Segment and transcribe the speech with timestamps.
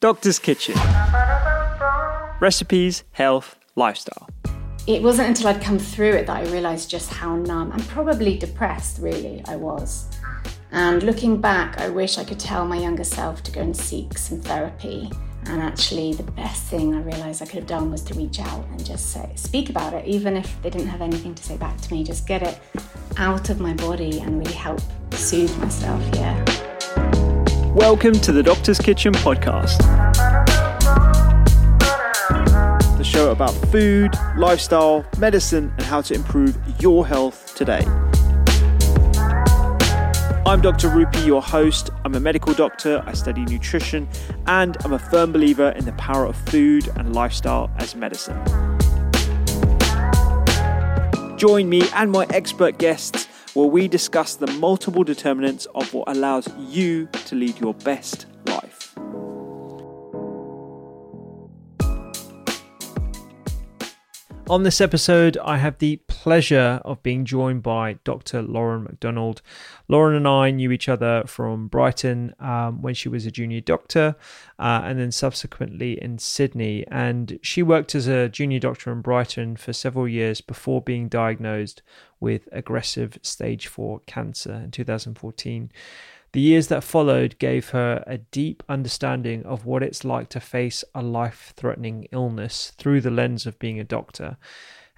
[0.00, 0.74] Doctor's Kitchen
[2.40, 4.28] Recipes, Health, Lifestyle.
[4.86, 8.36] It wasn't until I'd come through it that I realised just how numb and probably
[8.36, 10.10] depressed, really, I was.
[10.72, 14.18] And looking back, I wish I could tell my younger self to go and seek
[14.18, 15.10] some therapy.
[15.46, 18.66] And actually, the best thing I realised I could have done was to reach out
[18.70, 21.78] and just say, speak about it, even if they didn't have anything to say back
[21.82, 22.02] to me.
[22.02, 22.58] Just get it
[23.18, 24.80] out of my body and really help
[25.12, 26.02] soothe myself.
[26.14, 26.42] Yeah.
[27.74, 29.78] Welcome to the Doctor's Kitchen podcast.
[32.96, 37.84] The show about food, lifestyle, medicine, and how to improve your health today.
[40.54, 40.88] I'm Dr.
[40.88, 41.90] Rupy, your host.
[42.04, 44.08] I'm a medical doctor, I study nutrition,
[44.46, 48.40] and I'm a firm believer in the power of food and lifestyle as medicine.
[51.36, 56.46] Join me and my expert guests where we discuss the multiple determinants of what allows
[56.68, 58.26] you to lead your best
[64.50, 68.42] On this episode, I have the pleasure of being joined by Dr.
[68.42, 69.40] Lauren Macdonald.
[69.88, 74.16] Lauren and I knew each other from Brighton um, when she was a junior doctor
[74.58, 76.84] uh, and then subsequently in Sydney.
[76.88, 81.80] And she worked as a junior doctor in Brighton for several years before being diagnosed
[82.20, 85.72] with aggressive stage 4 cancer in 2014.
[86.34, 90.82] The years that followed gave her a deep understanding of what it's like to face
[90.92, 94.36] a life threatening illness through the lens of being a doctor.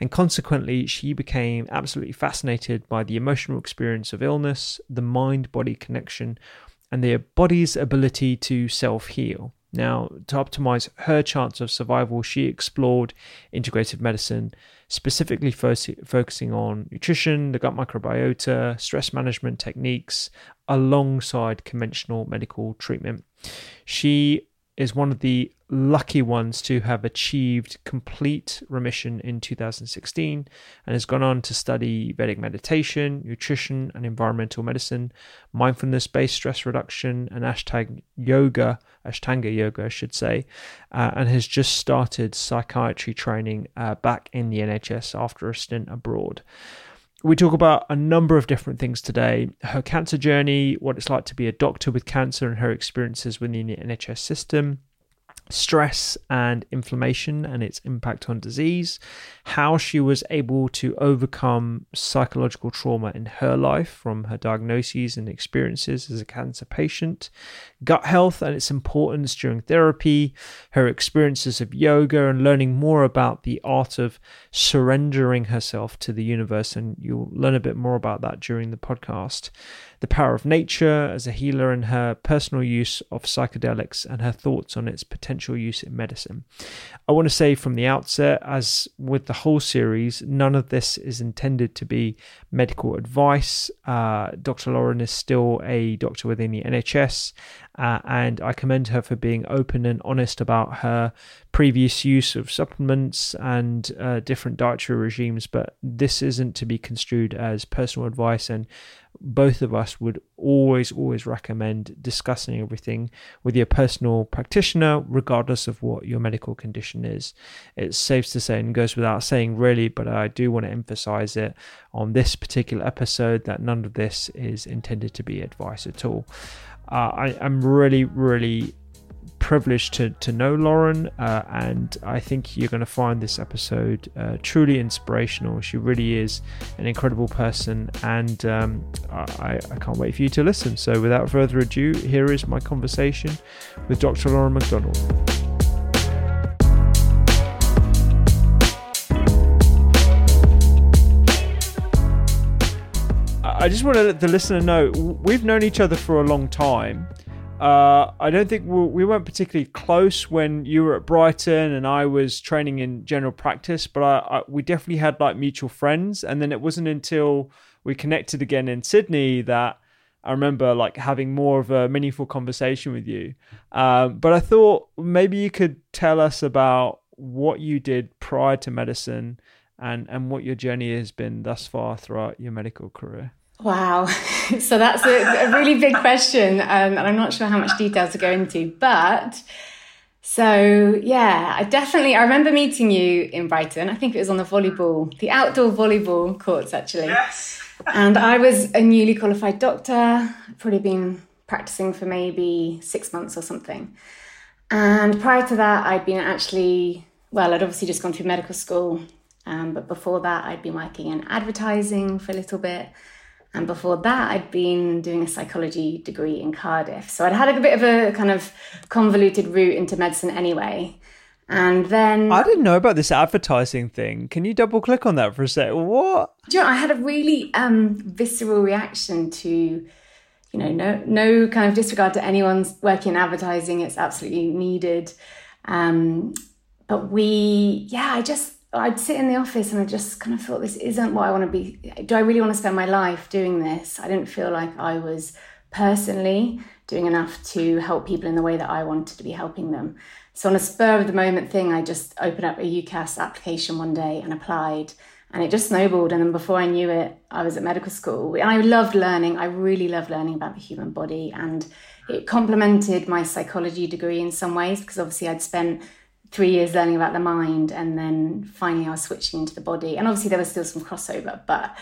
[0.00, 5.74] And consequently, she became absolutely fascinated by the emotional experience of illness, the mind body
[5.74, 6.38] connection,
[6.90, 9.52] and the body's ability to self heal.
[9.74, 13.12] Now, to optimize her chance of survival, she explored
[13.52, 14.54] integrative medicine,
[14.88, 15.74] specifically fo-
[16.04, 20.30] focusing on nutrition, the gut microbiota, stress management techniques,
[20.68, 23.24] alongside conventional medical treatment.
[23.84, 30.46] She is one of the lucky ones to have achieved complete remission in 2016
[30.86, 35.10] and has gone on to study Vedic meditation, nutrition and environmental medicine,
[35.52, 40.46] mindfulness based stress reduction, and Ashtanga yoga, Ashtanga yoga, I should say,
[40.92, 45.88] uh, and has just started psychiatry training uh, back in the NHS after a stint
[45.90, 46.42] abroad.
[47.26, 49.50] We talk about a number of different things today.
[49.62, 53.40] Her cancer journey, what it's like to be a doctor with cancer, and her experiences
[53.40, 54.78] within the NHS system
[55.50, 58.98] stress and inflammation and its impact on disease,
[59.44, 65.28] how she was able to overcome psychological trauma in her life from her diagnoses and
[65.28, 67.30] experiences as a cancer patient,
[67.84, 70.34] gut health and its importance during therapy,
[70.70, 74.18] her experiences of yoga, and learning more about the art of
[74.50, 76.74] surrendering herself to the universe.
[76.74, 79.50] And you'll learn a bit more about that during the podcast
[80.00, 84.32] the power of nature as a healer and her personal use of psychedelics and her
[84.32, 86.44] thoughts on its potential use in medicine.
[87.08, 90.98] I want to say from the outset, as with the whole series, none of this
[90.98, 92.16] is intended to be
[92.50, 93.70] medical advice.
[93.86, 94.72] Uh, Dr.
[94.72, 97.32] Lauren is still a doctor within the NHS,
[97.78, 101.12] uh, and I commend her for being open and honest about her
[101.52, 105.46] previous use of supplements and uh, different dietary regimes.
[105.46, 108.66] But this isn't to be construed as personal advice, and
[109.20, 113.10] both of us would always, always recommend discussing everything
[113.42, 117.34] with your personal practitioner, regardless of what your medical condition is.
[117.76, 121.36] It's safe to say, and goes without saying, really, but I do want to emphasize
[121.36, 121.54] it
[121.92, 126.26] on this particular episode that none of this is intended to be advice at all.
[126.90, 128.74] Uh, I, I'm really, really
[129.38, 134.10] privileged to, to know Lauren, uh, and I think you're going to find this episode
[134.16, 135.60] uh, truly inspirational.
[135.60, 136.42] She really is
[136.78, 140.76] an incredible person, and um, I, I can't wait for you to listen.
[140.76, 143.30] So, without further ado, here is my conversation
[143.88, 144.30] with Dr.
[144.30, 145.35] Lauren Macdonald.
[153.66, 156.46] I just want to let the listener know we've known each other for a long
[156.46, 157.08] time.
[157.60, 161.84] Uh, I don't think we, we weren't particularly close when you were at Brighton and
[161.84, 166.22] I was training in general practice, but I, I, we definitely had like mutual friends.
[166.22, 167.50] And then it wasn't until
[167.82, 169.80] we connected again in Sydney that
[170.22, 173.34] I remember like having more of a meaningful conversation with you.
[173.72, 178.70] Um, but I thought maybe you could tell us about what you did prior to
[178.70, 179.40] medicine
[179.76, 183.32] and, and what your journey has been thus far throughout your medical career.
[183.62, 184.06] Wow.
[184.58, 186.60] so that's a, a, really big question.
[186.60, 188.70] Um, and I'm not sure how much detail to go into.
[188.78, 189.42] But
[190.22, 193.88] so, yeah, I definitely, I remember meeting you in Brighton.
[193.88, 197.06] I think it was on the volleyball, the outdoor volleyball courts, actually.
[197.06, 197.62] Yes.
[197.86, 203.36] and I was a newly qualified doctor, I'd probably been practicing for maybe six months
[203.36, 203.94] or something.
[204.70, 209.00] And prior to that, I'd been actually, well, I'd obviously just gone through medical school.
[209.46, 212.88] Um, but before that, I'd been working in advertising for a little bit.
[213.56, 217.08] And before that, I'd been doing a psychology degree in Cardiff.
[217.08, 218.52] So I'd had a bit of a kind of
[218.90, 220.98] convoluted route into medicine anyway.
[221.48, 224.28] And then I didn't know about this advertising thing.
[224.28, 225.72] Can you double click on that for a sec?
[225.72, 226.34] What?
[226.50, 231.48] Do you know, I had a really um, visceral reaction to, you know, no no
[231.48, 233.80] kind of disregard to anyone's working in advertising.
[233.80, 235.14] It's absolutely needed.
[235.64, 236.34] Um,
[236.88, 240.44] but we, yeah, I just I'd sit in the office and I just kind of
[240.44, 241.78] thought, this isn't what I want to be.
[242.02, 243.98] Do I really want to spend my life doing this?
[243.98, 245.32] I didn't feel like I was
[245.70, 249.72] personally doing enough to help people in the way that I wanted to be helping
[249.72, 249.96] them.
[250.34, 253.78] So, on a spur of the moment thing, I just opened up a UCAS application
[253.78, 254.92] one day and applied,
[255.32, 256.12] and it just snowballed.
[256.12, 258.34] And then before I knew it, I was at medical school.
[258.34, 261.32] And I loved learning, I really loved learning about the human body.
[261.34, 261.66] And
[262.08, 265.82] it complemented my psychology degree in some ways because obviously I'd spent
[266.36, 269.96] three years learning about the mind and then finally I was switching into the body.
[269.96, 271.76] And obviously there was still some crossover, but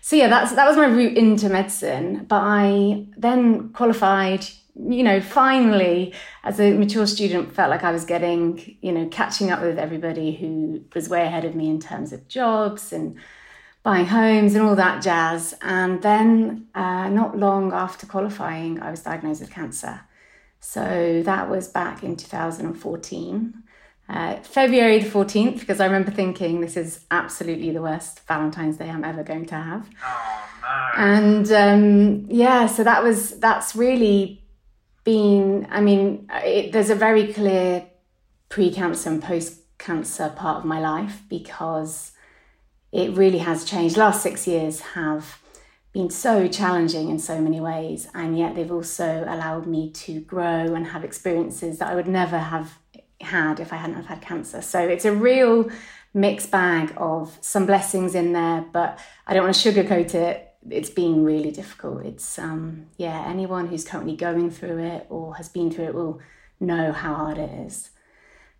[0.00, 2.24] so yeah, that's that was my route into medicine.
[2.28, 6.12] But I then qualified, you know, finally
[6.42, 10.34] as a mature student felt like I was getting, you know, catching up with everybody
[10.34, 13.16] who was way ahead of me in terms of jobs and
[13.84, 15.54] buying homes and all that jazz.
[15.62, 20.00] And then uh, not long after qualifying, I was diagnosed with cancer.
[20.58, 23.62] So that was back in 2014
[24.10, 28.90] uh, February the 14th, because I remember thinking this is absolutely the worst Valentine's Day
[28.90, 29.88] I'm ever going to have.
[30.04, 31.02] Oh, no.
[31.02, 34.42] And um, yeah, so that was, that's really
[35.04, 37.86] been, I mean, it, there's a very clear
[38.48, 42.10] pre cancer and post cancer part of my life because
[42.90, 43.94] it really has changed.
[43.94, 45.40] The last six years have
[45.92, 50.74] been so challenging in so many ways, and yet they've also allowed me to grow
[50.74, 52.79] and have experiences that I would never have
[53.20, 54.62] had if I hadn't have had cancer.
[54.62, 55.70] So it's a real
[56.12, 60.46] mixed bag of some blessings in there, but I don't want to sugarcoat it.
[60.68, 62.04] It's been really difficult.
[62.04, 66.20] It's um yeah, anyone who's currently going through it or has been through it will
[66.58, 67.90] know how hard it is.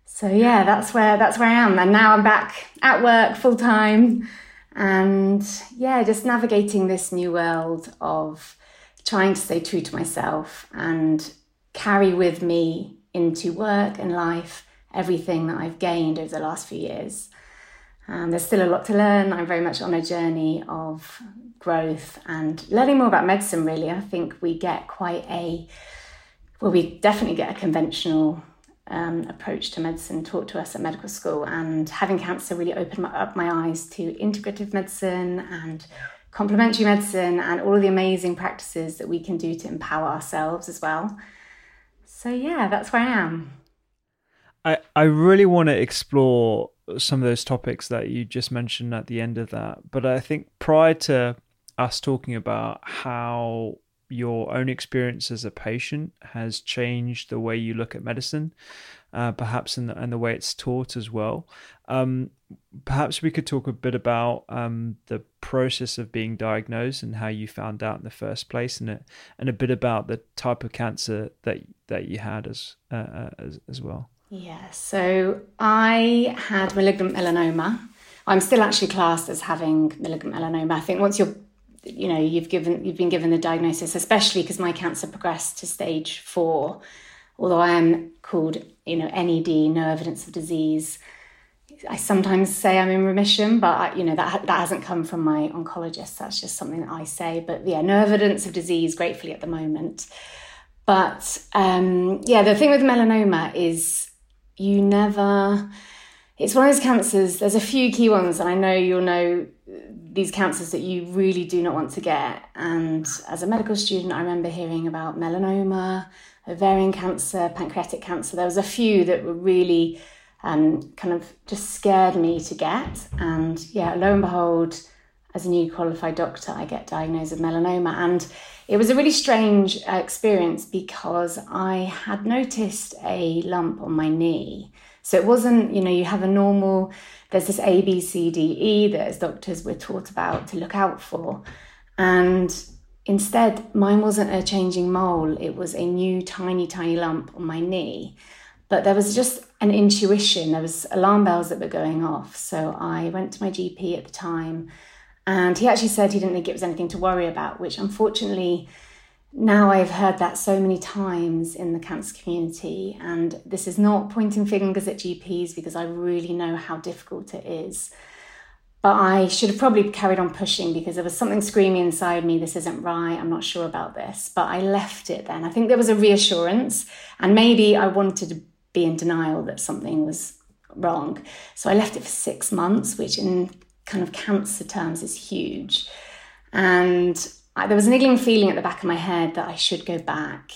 [0.05, 1.77] So yeah, that's where that's where I am.
[1.77, 4.27] And now I'm back at work full time
[4.75, 8.55] and yeah, just navigating this new world of
[9.05, 11.33] trying to stay true to myself and
[11.73, 16.79] carry with me into work and life everything that I've gained over the last few
[16.79, 17.29] years.
[18.07, 19.31] Um, there's still a lot to learn.
[19.31, 21.21] I'm very much on a journey of
[21.59, 23.89] growth and learning more about medicine, really.
[23.89, 25.67] I think we get quite a,
[26.59, 28.43] well, we definitely get a conventional
[28.87, 31.45] um, approach to medicine taught to us at medical school.
[31.45, 35.85] And having cancer really opened my, up my eyes to integrative medicine and
[36.31, 40.67] complementary medicine and all of the amazing practices that we can do to empower ourselves
[40.67, 41.17] as well.
[42.21, 43.51] So yeah, that's where I am.
[44.63, 49.07] I, I really want to explore some of those topics that you just mentioned at
[49.07, 49.89] the end of that.
[49.89, 51.35] But I think prior to
[51.79, 57.73] us talking about how your own experience as a patient has changed the way you
[57.73, 58.53] look at medicine,
[59.13, 61.47] uh, perhaps in the, and the way it's taught as well.
[61.87, 62.29] Um,
[62.85, 67.27] perhaps we could talk a bit about um, the process of being diagnosed and how
[67.27, 68.99] you found out in the first place, and a,
[69.37, 73.29] and a bit about the type of cancer that that you had as uh, uh
[73.39, 74.09] as, as well.
[74.29, 77.79] Yeah, so I had malignant melanoma.
[78.25, 80.73] I'm still actually classed as having malignant melanoma.
[80.73, 81.35] I think once you're
[81.83, 85.65] you know you've given you've been given the diagnosis especially because my cancer progressed to
[85.65, 86.79] stage 4
[87.39, 90.99] although I am called you know NED no evidence of disease
[91.89, 95.21] I sometimes say I'm in remission, but I, you know that that hasn't come from
[95.21, 96.17] my oncologist.
[96.17, 97.43] That's just something that I say.
[97.45, 100.07] But yeah, no evidence of disease, gratefully at the moment.
[100.85, 104.11] But um, yeah, the thing with melanoma is
[104.57, 105.69] you never.
[106.37, 107.39] It's one of those cancers.
[107.39, 109.47] There's a few key ones, and I know you'll know
[110.11, 112.43] these cancers that you really do not want to get.
[112.55, 116.07] And as a medical student, I remember hearing about melanoma,
[116.47, 118.35] ovarian cancer, pancreatic cancer.
[118.35, 120.01] There was a few that were really
[120.43, 123.07] um, kind of just scared me to get.
[123.19, 124.81] And yeah, lo and behold,
[125.33, 127.93] as a new qualified doctor, I get diagnosed with melanoma.
[127.93, 128.25] And
[128.67, 134.09] it was a really strange uh, experience because I had noticed a lump on my
[134.09, 134.71] knee.
[135.03, 136.91] So it wasn't, you know, you have a normal,
[137.31, 140.75] there's this A, B, C, D, E that as doctors we're taught about to look
[140.75, 141.41] out for.
[141.97, 142.53] And
[143.05, 147.59] instead, mine wasn't a changing mole, it was a new tiny, tiny lump on my
[147.59, 148.15] knee.
[148.69, 150.53] But there was just an intuition.
[150.53, 152.37] There was alarm bells that were going off.
[152.37, 154.71] So I went to my GP at the time,
[155.27, 157.59] and he actually said he didn't think it was anything to worry about.
[157.59, 158.69] Which unfortunately,
[159.33, 164.09] now I've heard that so many times in the cancer community, and this is not
[164.09, 167.91] pointing fingers at GPs because I really know how difficult it is.
[168.81, 172.39] But I should have probably carried on pushing because there was something screaming inside me,
[172.39, 174.31] this isn't right, I'm not sure about this.
[174.33, 175.43] But I left it then.
[175.43, 176.87] I think there was a reassurance,
[177.19, 178.41] and maybe I wanted to
[178.73, 180.33] be in denial that something was
[180.75, 181.23] wrong.
[181.53, 183.51] So I left it for six months, which in
[183.85, 185.87] kind of cancer terms is huge.
[186.53, 189.55] And I, there was a niggling feeling at the back of my head that I
[189.55, 190.51] should go back.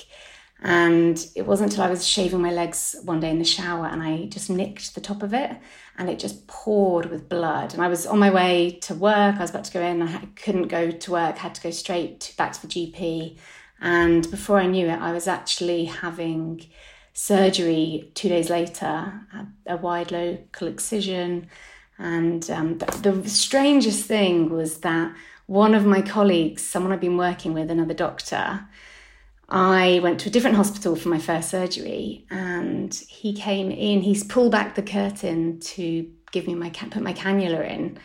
[0.67, 4.01] And it wasn't until I was shaving my legs one day in the shower and
[4.01, 5.51] I just nicked the top of it
[5.95, 7.75] and it just poured with blood.
[7.75, 10.25] And I was on my way to work, I was about to go in, I
[10.35, 13.37] couldn't go to work, had to go straight back to the GP.
[13.79, 16.65] And before I knew it, I was actually having
[17.13, 19.21] surgery two days later,
[19.67, 21.47] a wide local excision.
[21.99, 25.13] And um, the, the strangest thing was that
[25.45, 28.67] one of my colleagues, someone I'd been working with, another doctor,
[29.55, 34.01] I went to a different hospital for my first surgery, and he came in.
[34.01, 37.97] He's pulled back the curtain to give me my put my cannula in,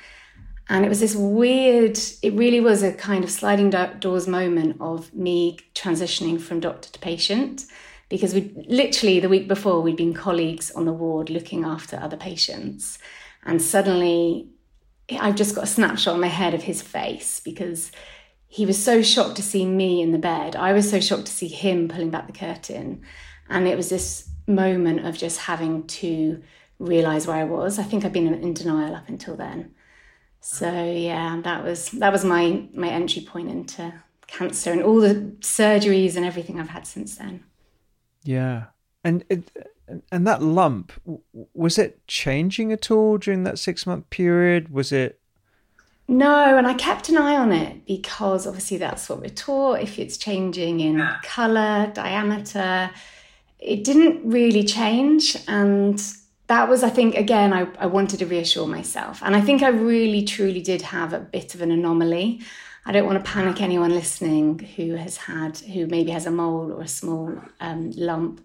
[0.68, 1.98] and it was this weird.
[2.22, 6.98] It really was a kind of sliding doors moment of me transitioning from doctor to
[7.00, 7.66] patient
[8.08, 12.16] because we literally the week before we'd been colleagues on the ward looking after other
[12.16, 12.98] patients
[13.44, 14.48] and suddenly
[15.18, 17.92] I've just got a snapshot in my head of his face because
[18.52, 20.56] he was so shocked to see me in the bed.
[20.56, 23.00] I was so shocked to see him pulling back the curtain.
[23.48, 26.42] And it was this moment of just having to
[26.80, 27.78] realize where I was.
[27.78, 29.72] I think I'd been in denial up until then.
[30.40, 33.94] So yeah, that was that was my my entry point into
[34.26, 37.44] cancer and all the surgeries and everything I've had since then.
[38.24, 38.64] Yeah,
[39.04, 39.48] and it,
[40.10, 40.92] and that lump
[41.54, 44.70] was it changing at all during that six month period?
[44.70, 45.19] Was it?
[46.10, 49.80] No, and I kept an eye on it because obviously that's what we're taught.
[49.80, 52.90] If it's changing in color, diameter,
[53.60, 56.02] it didn't really change, and
[56.48, 59.68] that was, I think, again, I, I wanted to reassure myself, and I think I
[59.68, 62.40] really, truly did have a bit of an anomaly.
[62.84, 66.72] I don't want to panic anyone listening who has had, who maybe has a mole
[66.72, 68.44] or a small um, lump.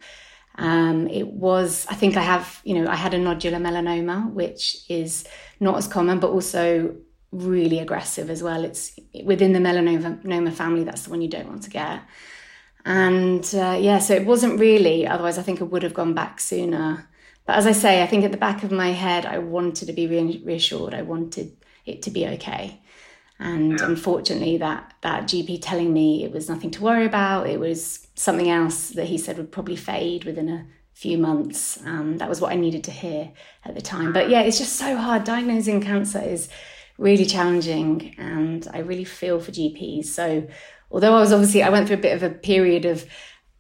[0.58, 4.78] Um, it was, I think I have, you know, I had a nodular melanoma, which
[4.88, 5.26] is
[5.60, 6.96] not as common, but also
[7.36, 8.64] really aggressive as well.
[8.64, 12.02] It's within the melanoma family, that's the one you don't want to get.
[12.86, 16.40] And uh, yeah, so it wasn't really, otherwise, I think I would have gone back
[16.40, 17.10] sooner.
[17.46, 19.94] But as I say, I think at the back of my head, I wanted to
[19.94, 20.94] be reassured.
[20.94, 22.80] I wanted it to be okay.
[23.40, 23.86] And yeah.
[23.86, 28.50] unfortunately, that, that GP telling me it was nothing to worry about, it was something
[28.50, 31.78] else that he said would probably fade within a few months.
[31.86, 33.32] Um, that was what I needed to hear
[33.66, 34.14] at the time.
[34.14, 35.26] But yeah, it's just so hard.
[35.26, 36.48] Diagnosing cancer is
[36.98, 40.06] really challenging, and I really feel for GPs.
[40.06, 40.48] So,
[40.92, 43.06] although I was obviously, I went through a bit of a period of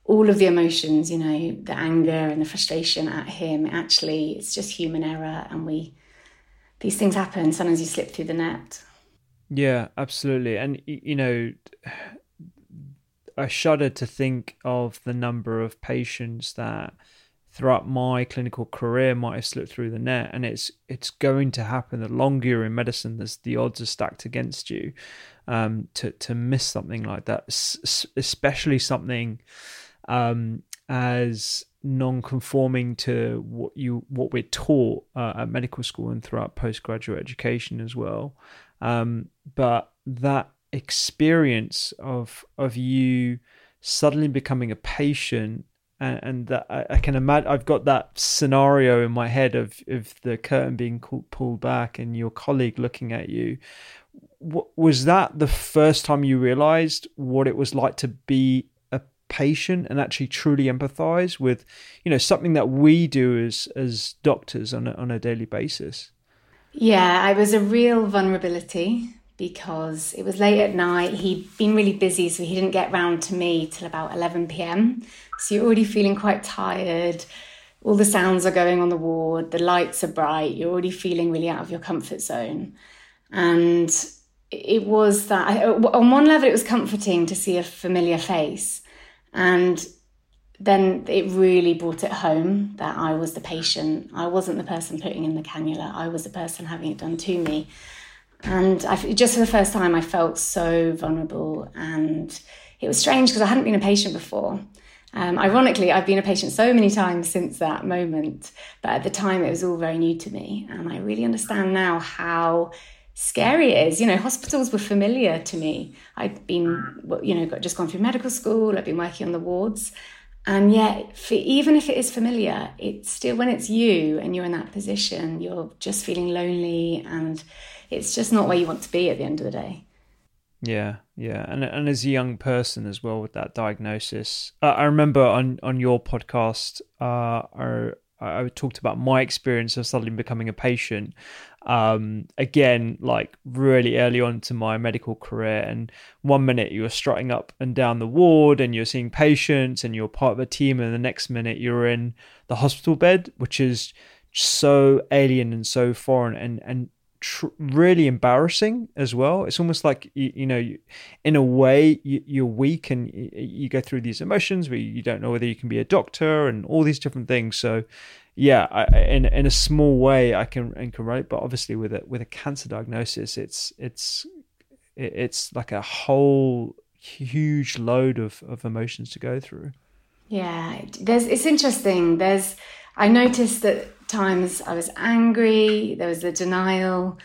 [0.05, 3.65] all of the emotions, you know, the anger and the frustration at him.
[3.65, 5.95] Actually, it's just human error, and we,
[6.79, 7.51] these things happen.
[7.51, 8.83] Sometimes you slip through the net.
[9.49, 10.57] Yeah, absolutely.
[10.57, 11.53] And you know,
[13.37, 16.93] I shudder to think of the number of patients that
[17.55, 21.63] throughout my clinical career might have slipped through the net and it's it's going to
[21.63, 22.01] happen.
[22.01, 24.91] The longer you're in medicine there's the odds are stacked against you
[25.47, 29.39] um, to to miss something like that S- especially something
[30.09, 36.57] um, as non-conforming to what you what we're taught uh, at medical school and throughout
[36.57, 38.35] postgraduate education as well.
[38.81, 43.39] Um, but that experience of of you
[43.79, 45.63] suddenly becoming a patient
[45.99, 49.79] and, and that I, I, can imagine I've got that scenario in my head of
[49.87, 53.57] of the curtain being pulled back and your colleague looking at you.
[54.39, 59.87] was that the first time you realized what it was like to be a patient
[59.89, 61.65] and actually truly empathize with,
[62.03, 66.11] you know, something that we do as as doctors on a, on a daily basis?
[66.73, 71.13] Yeah, I was a real vulnerability because it was late at night.
[71.13, 75.03] He'd been really busy, so he didn't get round to me till about 11 pm.
[75.39, 77.25] So you're already feeling quite tired.
[77.83, 81.31] All the sounds are going on the ward, the lights are bright, you're already feeling
[81.31, 82.73] really out of your comfort zone.
[83.31, 83.93] And
[84.49, 88.81] it was that, uh, on one level, it was comforting to see a familiar face.
[89.33, 89.85] And
[90.59, 94.11] then it really brought it home that I was the patient.
[94.15, 97.17] I wasn't the person putting in the cannula, I was the person having it done
[97.17, 97.67] to me.
[98.45, 101.71] And I, just for the first time, I felt so vulnerable.
[101.75, 102.39] And
[102.79, 104.59] it was strange because I hadn't been a patient before.
[105.13, 109.09] Um, ironically, I've been a patient so many times since that moment, but at the
[109.09, 110.67] time it was all very new to me.
[110.69, 112.71] And I really understand now how
[113.13, 114.01] scary it is.
[114.01, 115.95] You know, hospitals were familiar to me.
[116.17, 119.39] I'd been, you know, got just gone through medical school, I'd been working on the
[119.39, 119.93] wards.
[120.47, 124.45] And yet, for, even if it is familiar, it's still when it's you and you're
[124.45, 127.43] in that position, you're just feeling lonely and
[127.89, 129.85] it's just not where you want to be at the end of the day.
[130.61, 134.85] Yeah, yeah, and and as a young person as well with that diagnosis, uh, I
[134.85, 140.49] remember on on your podcast, uh, I, I talked about my experience of suddenly becoming
[140.49, 141.13] a patient.
[141.67, 147.31] Um, again, like really early on to my medical career, and one minute you're strutting
[147.31, 150.79] up and down the ward and you're seeing patients and you're part of a team,
[150.79, 152.15] and the next minute you're in
[152.47, 153.93] the hospital bed, which is
[154.31, 156.89] so alien and so foreign and and
[157.25, 159.45] tr- really embarrassing as well.
[159.45, 160.77] It's almost like you, you know, you,
[161.23, 165.01] in a way, you, are weak and you, you, go through these emotions where you
[165.01, 167.55] don't know whether you can be a doctor and all these different things.
[167.55, 167.83] So,
[168.35, 171.27] yeah, I, in in a small way, I can and can relate.
[171.27, 174.27] But obviously, with a with a cancer diagnosis, it's it's
[174.95, 179.71] it's like a whole huge load of of emotions to go through.
[180.27, 182.19] Yeah, there's it's interesting.
[182.19, 182.55] There's
[182.97, 187.17] I noticed that times I was angry, there was the denial,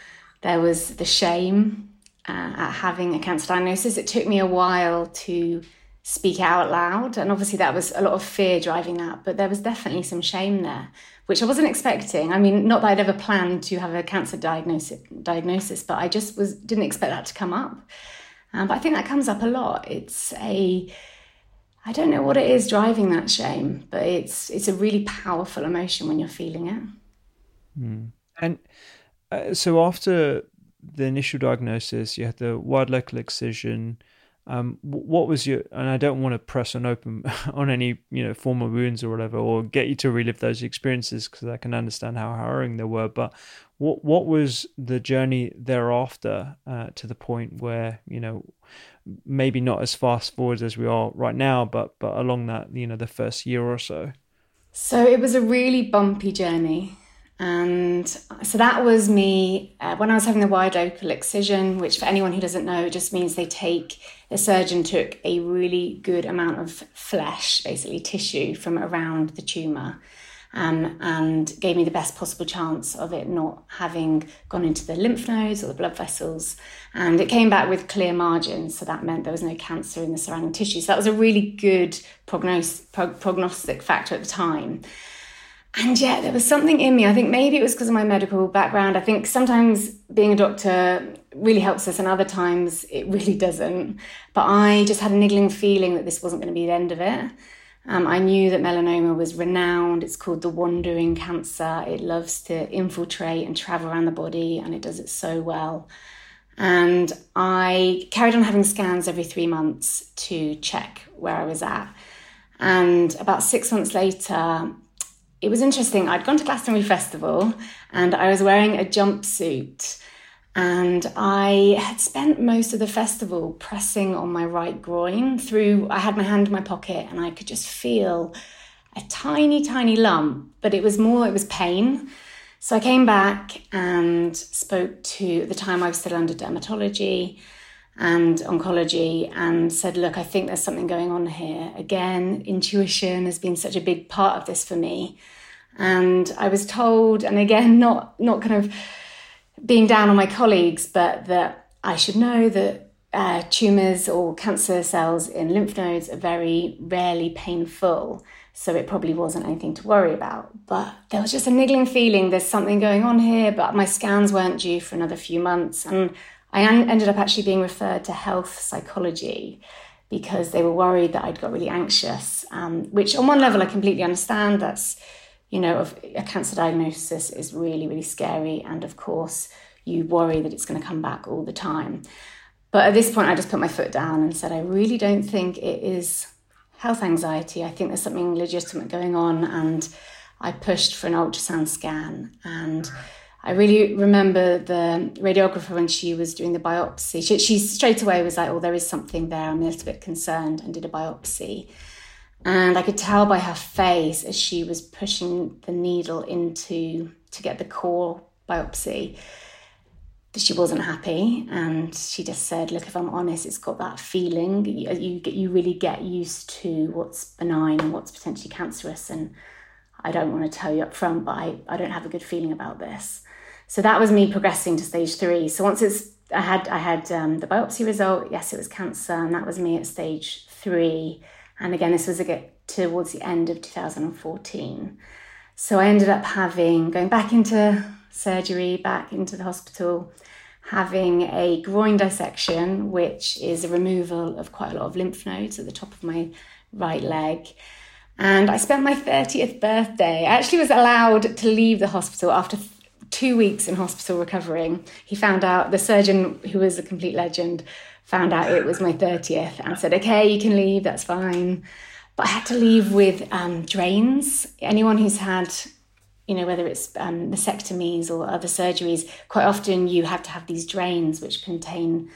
[0.42, 1.90] there was the shame
[2.28, 3.96] uh, at having a cancer diagnosis.
[3.96, 5.62] It took me a while to
[6.02, 9.48] speak out loud, and obviously that was a lot of fear driving that, but there
[9.48, 10.88] was definitely some shame there,
[11.26, 12.33] which I wasn't expecting.
[12.33, 16.09] I mean, not that I'd ever planned to have a cancer diagnosis, diagnosis but I
[16.09, 17.78] just was didn't expect that to come up.
[18.52, 19.88] Um, but I think that comes up a lot.
[19.88, 20.92] It's a
[21.86, 25.64] I don't know what it is driving that shame, but it's it's a really powerful
[25.64, 26.82] emotion when you're feeling it.
[27.80, 28.10] Mm.
[28.40, 28.58] And
[29.32, 30.44] uh, so after
[30.82, 33.98] the initial diagnosis, you had the wide local excision.
[34.46, 35.62] Um, what was your?
[35.72, 39.08] And I don't want to press on open on any you know former wounds or
[39.08, 42.84] whatever, or get you to relive those experiences because I can understand how harrowing they
[42.84, 43.08] were.
[43.08, 43.32] But
[43.78, 48.44] what what was the journey thereafter uh, to the point where you know
[49.24, 52.86] maybe not as fast forward as we are right now, but but along that you
[52.86, 54.12] know the first year or so.
[54.72, 56.96] So it was a really bumpy journey.
[57.40, 58.06] And
[58.42, 62.04] so that was me uh, when I was having the wide local excision, which for
[62.04, 66.58] anyone who doesn't know, just means they take, the surgeon took a really good amount
[66.58, 70.02] of flesh, basically tissue from around the tumour
[70.52, 74.96] um, and gave me the best possible chance of it not having gone into the
[74.96, 76.56] lymph nodes or the blood vessels.
[76.92, 80.12] And it came back with clear margins, so that meant there was no cancer in
[80.12, 80.80] the surrounding tissue.
[80.80, 84.82] So that was a really good prognos- prognostic factor at the time.
[85.74, 87.06] And yet there was something in me.
[87.06, 88.96] I think maybe it was because of my medical background.
[88.96, 94.00] I think sometimes being a doctor really helps us, and other times it really doesn't.
[94.34, 96.90] But I just had a niggling feeling that this wasn't going to be the end
[96.90, 97.30] of it.
[97.86, 100.04] Um, I knew that melanoma was renowned.
[100.04, 101.84] It's called the wandering cancer.
[101.86, 105.88] It loves to infiltrate and travel around the body, and it does it so well.
[106.58, 111.88] And I carried on having scans every three months to check where I was at.
[112.58, 114.70] And about six months later,
[115.40, 116.08] it was interesting.
[116.08, 117.54] I'd gone to Glastonbury Festival
[117.92, 120.02] and I was wearing a jumpsuit
[120.54, 126.00] And I had spent most of the festival pressing on my right groin through, I
[126.00, 128.34] had my hand in my pocket and I could just feel
[128.96, 132.10] a tiny, tiny lump, but it was more, it was pain.
[132.58, 137.38] So I came back and spoke to, at the time I was still under dermatology
[137.96, 141.70] and oncology, and said, Look, I think there's something going on here.
[141.76, 145.18] Again, intuition has been such a big part of this for me.
[145.78, 148.74] And I was told, and again, not, not kind of
[149.64, 154.83] being down on my colleagues, but that I should know that uh, tumors or cancer
[154.83, 158.25] cells in lymph nodes are very rarely painful.
[158.53, 160.51] So it probably wasn't anything to worry about.
[160.66, 164.33] But there was just a niggling feeling there's something going on here, but my scans
[164.33, 165.87] weren't due for another few months.
[165.87, 166.14] And
[166.53, 169.61] I ended up actually being referred to health psychology
[170.11, 173.66] because they were worried that I'd got really anxious, um, which on one level I
[173.66, 174.61] completely understand.
[174.61, 175.01] That's,
[175.50, 175.84] you know,
[176.14, 178.62] a cancer diagnosis is really, really scary.
[178.62, 179.48] And of course,
[179.84, 182.02] you worry that it's going to come back all the time.
[182.70, 185.24] But at this point, I just put my foot down and said, I really don't
[185.24, 186.28] think it is
[186.78, 187.64] health anxiety.
[187.64, 189.44] I think there's something legitimate going on.
[189.44, 189.88] And
[190.40, 192.36] I pushed for an ultrasound scan.
[192.44, 192.88] And
[193.42, 197.26] I really remember the radiographer when she was doing the biopsy.
[197.26, 199.50] She, she straight away was like, "Oh, there is something there.
[199.50, 201.68] I'm a little bit concerned," and did a biopsy.
[202.44, 207.42] And I could tell by her face as she was pushing the needle into to
[207.42, 209.18] get the core biopsy
[210.33, 211.46] that she wasn't happy.
[211.50, 214.64] And she just said, "Look, if I'm honest, it's got that feeling.
[214.64, 219.35] You you, you really get used to what's benign and what's potentially cancerous and."
[220.03, 222.22] I don't want to tell you up front, but I, I don't have a good
[222.22, 223.22] feeling about this.
[223.66, 225.48] So that was me progressing to stage three.
[225.48, 228.29] So once it's, I had I had um, the biopsy result.
[228.31, 231.22] Yes, it was cancer, and that was me at stage three.
[231.61, 234.99] And again, this was again towards the end of 2014.
[235.55, 240.12] So I ended up having going back into surgery, back into the hospital,
[240.62, 245.59] having a groin dissection, which is a removal of quite a lot of lymph nodes
[245.59, 246.31] at the top of my
[246.73, 247.46] right leg.
[248.18, 250.25] And I spent my 30th birthday.
[250.27, 252.59] I actually was allowed to leave the hospital after
[253.11, 254.85] two weeks in hospital recovering.
[255.05, 257.64] He found out, the surgeon, who was a complete legend,
[258.11, 261.62] found out it was my 30th and said, okay, you can leave, that's fine.
[262.16, 264.49] But I had to leave with um, drains.
[264.59, 265.55] Anyone who's had,
[266.27, 270.49] you know, whether it's um, mastectomies or other surgeries, quite often you have to have
[270.49, 272.11] these drains which contain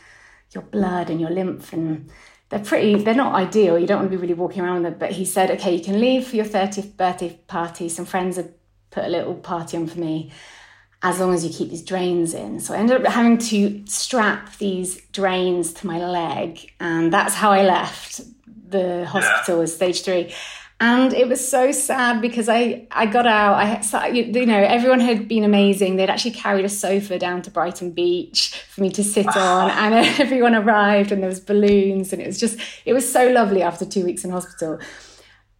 [0.50, 2.10] your blood and your lymph and
[2.48, 4.98] they're pretty they're not ideal you don't want to be really walking around with them
[5.00, 8.52] but he said okay you can leave for your 30th birthday party some friends have
[8.92, 10.30] put a little party on for me
[11.04, 12.58] as long as you keep these drains in.
[12.58, 17.52] So I ended up having to strap these drains to my leg, and that's how
[17.52, 19.66] I left the hospital yeah.
[19.66, 20.34] stage three.
[20.80, 23.54] And it was so sad because I, I got out.
[23.94, 25.96] I you know everyone had been amazing.
[25.96, 29.94] They'd actually carried a sofa down to Brighton Beach for me to sit on, and
[30.18, 33.84] everyone arrived, and there was balloons, and it was just it was so lovely after
[33.84, 34.80] two weeks in hospital.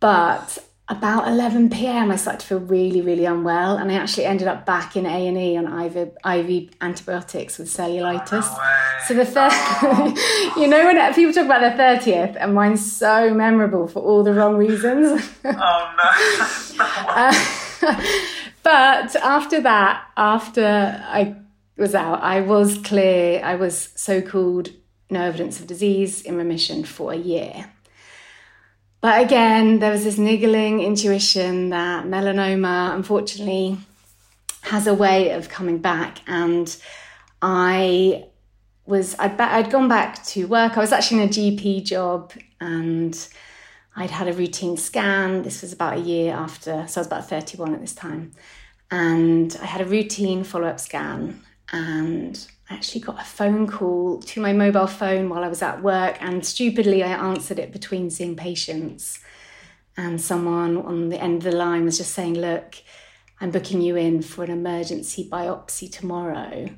[0.00, 2.11] But about 11 p.m.
[2.11, 5.27] I started to feel really, really unwell, and I actually ended up back in A
[5.27, 8.44] and E on IV, IV antibiotics with cellulitis.
[8.44, 10.55] Oh, no so the first, oh.
[10.59, 14.35] you know, when people talk about their 30th, and mine's so memorable for all the
[14.35, 15.23] wrong reasons.
[15.44, 15.94] oh
[16.77, 16.85] no!
[17.09, 18.05] uh,
[18.62, 21.35] but after that, after I
[21.79, 23.42] was out, I was clear.
[23.42, 24.70] I was so-called
[25.11, 27.70] no evidence of disease in remission for a year.
[29.04, 33.76] But again, there was this niggling intuition that melanoma, unfortunately,
[34.62, 36.20] has a way of coming back.
[36.26, 36.74] And
[37.42, 38.24] I
[38.86, 40.78] was, I'd, I'd gone back to work.
[40.78, 43.28] I was actually in a GP job and
[43.94, 45.42] I'd had a routine scan.
[45.42, 48.32] This was about a year after, so I was about 31 at this time.
[48.90, 51.42] And I had a routine follow up scan.
[51.70, 55.83] And I actually got a phone call to my mobile phone while I was at
[55.83, 59.20] work, and stupidly, I answered it between seeing patients.
[59.96, 62.77] And someone on the end of the line was just saying, Look,
[63.40, 66.70] I'm booking you in for an emergency biopsy tomorrow.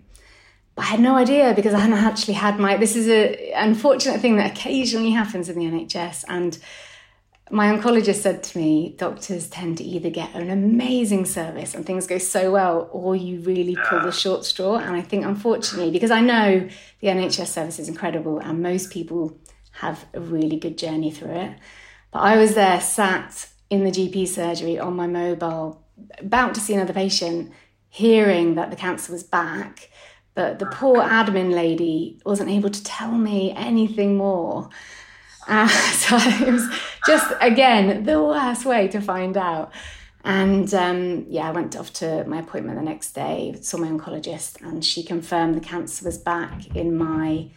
[0.74, 2.76] But I had no idea because I hadn't actually had my.
[2.76, 6.58] This is a unfortunate thing that occasionally happens in the NHS, and
[7.50, 12.06] my oncologist said to me, doctors tend to either get an amazing service and things
[12.06, 14.76] go so well, or you really pull the short straw.
[14.78, 16.68] And I think, unfortunately, because I know
[17.00, 19.38] the NHS service is incredible and most people
[19.72, 21.58] have a really good journey through it.
[22.10, 25.84] But I was there, sat in the GP surgery on my mobile,
[26.18, 27.52] about to see another patient,
[27.88, 29.90] hearing that the cancer was back.
[30.34, 34.68] But the poor admin lady wasn't able to tell me anything more.
[35.46, 36.68] Uh, so it was
[37.06, 39.72] just, again, the worst way to find out.
[40.24, 44.60] And um, yeah, I went off to my appointment the next day, saw my oncologist,
[44.60, 47.48] and she confirmed the cancer was back in my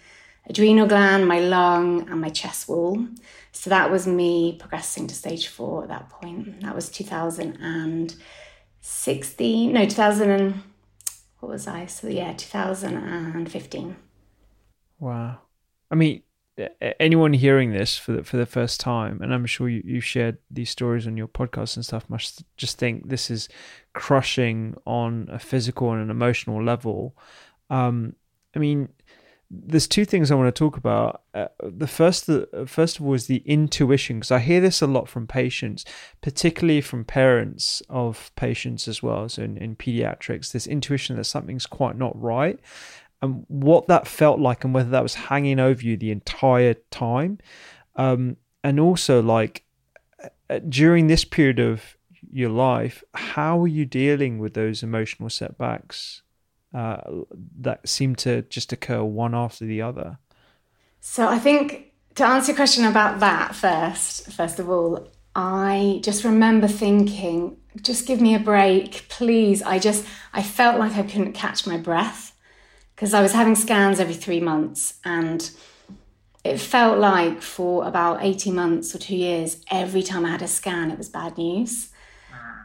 [0.48, 3.08] adrenal gland, my lung, and my chest wall.
[3.52, 6.62] So that was me progressing to stage four at that point.
[6.62, 10.62] That was 2016, no, 2000 and,
[11.40, 11.88] what was I?
[11.88, 13.96] So yeah, 2015.
[15.00, 15.40] Wow.
[15.90, 16.22] I mean,
[17.00, 20.38] anyone hearing this for the, for the first time, and I'm sure you, you shared
[20.52, 23.50] these stories on your podcast and stuff, must just think this is
[23.94, 27.16] crushing on a physical and an emotional level.
[27.70, 28.16] Um,
[28.56, 28.90] I mean,
[29.52, 31.24] there's two things I want to talk about.
[31.34, 34.88] Uh, the first, the first of all, is the intuition, because I hear this a
[34.88, 35.86] lot from patients,
[36.22, 39.28] particularly from parents of patients as well.
[39.28, 42.60] So in, in pediatrics, this intuition that something's quite not right,
[43.22, 47.40] and what that felt like, and whether that was hanging over you the entire time,
[47.96, 49.66] um, and also like
[50.50, 51.98] uh, during this period of
[52.32, 56.22] your life, how are you dealing with those emotional setbacks?
[56.74, 56.98] uh,
[57.60, 60.18] that seem to just occur one after the other?
[61.00, 66.24] So I think to answer your question about that first, first of all, I just
[66.24, 69.62] remember thinking, just give me a break, please.
[69.62, 72.36] I just, I felt like I couldn't catch my breath
[73.00, 75.50] because I was having scans every three months and
[76.44, 80.50] it felt like for about 18 months or two years, every time I had a
[80.50, 81.92] scan, it was bad news.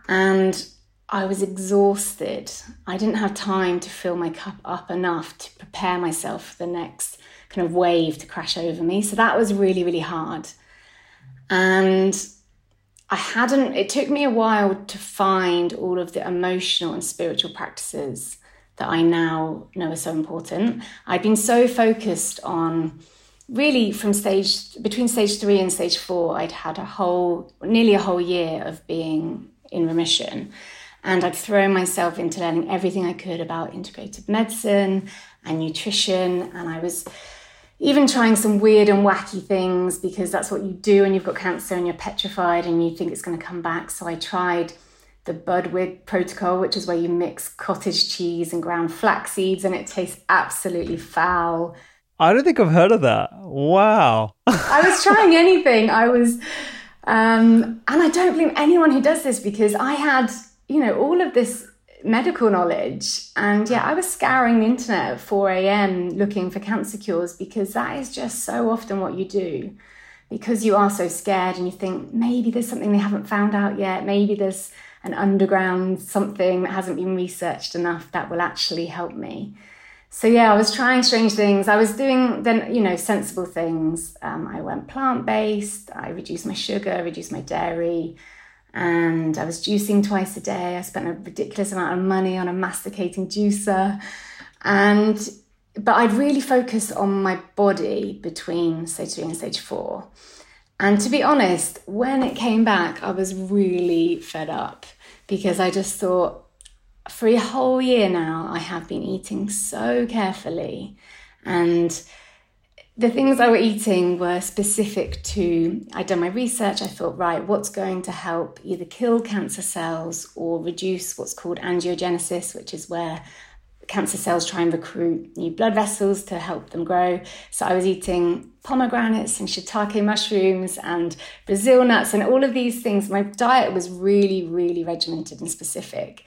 [0.09, 0.66] And
[1.09, 2.51] I was exhausted.
[2.85, 6.73] I didn't have time to fill my cup up enough to prepare myself for the
[6.73, 9.03] next kind of wave to crash over me.
[9.03, 10.49] So that was really, really hard.
[11.49, 12.27] And
[13.09, 17.53] I hadn't, it took me a while to find all of the emotional and spiritual
[17.53, 18.38] practices
[18.76, 20.82] that I now know are so important.
[21.06, 23.00] I'd been so focused on
[23.48, 28.00] really from stage, between stage three and stage four, I'd had a whole, nearly a
[28.00, 30.52] whole year of being in remission.
[31.02, 35.10] And I'd thrown myself into learning everything I could about integrative medicine
[35.44, 36.50] and nutrition.
[36.54, 37.04] And I was
[37.78, 41.37] even trying some weird and wacky things because that's what you do when you've got
[41.37, 43.90] cancer and you're petrified and you think it's going to come back.
[43.90, 44.72] So I tried
[45.24, 49.74] the Budwig protocol, which is where you mix cottage cheese and ground flax seeds and
[49.74, 51.74] it tastes absolutely foul.
[52.18, 53.30] I don't think I've heard of that.
[53.32, 54.34] Wow.
[54.46, 55.90] I was trying anything.
[55.90, 56.34] I was,
[57.04, 60.30] um, and I don't blame anyone who does this because I had
[60.68, 61.68] you know, all of this
[62.02, 63.30] medical knowledge.
[63.37, 66.10] And yeah, I was scouring the internet at 4 a.m.
[66.10, 69.76] looking for cancer cures because that is just so often what you do.
[70.30, 73.78] Because you are so scared and you think maybe there's something they haven't found out
[73.78, 74.72] yet, maybe there's
[75.04, 79.54] an underground something that hasn't been researched enough that will actually help me.
[80.10, 81.68] So yeah, I was trying strange things.
[81.68, 84.16] I was doing then, you know, sensible things.
[84.22, 85.90] Um, I went plant based.
[85.94, 88.16] I reduced my sugar, reduced my dairy
[88.74, 90.76] and I was juicing twice a day.
[90.76, 94.00] I spent a ridiculous amount of money on a masticating juicer.
[94.62, 95.30] And
[95.76, 100.08] but I'd really focused on my body between stage three and stage four.
[100.78, 104.86] And to be honest, when it came back, I was really fed up
[105.26, 106.44] because I just thought
[107.08, 110.96] for a whole year now, I have been eating so carefully
[111.44, 112.02] and
[112.96, 116.80] the things I were eating were specific to, I'd done my research.
[116.80, 121.58] I thought, right, what's going to help either kill cancer cells or reduce what's called
[121.58, 123.24] angiogenesis, which is where
[123.88, 127.20] cancer cells try and recruit new blood vessels to help them grow.
[127.51, 131.16] So I was eating pomegranates and shiitake mushrooms and
[131.47, 133.11] Brazil nuts and all of these things.
[133.11, 136.25] My diet was really, really regimented and specific.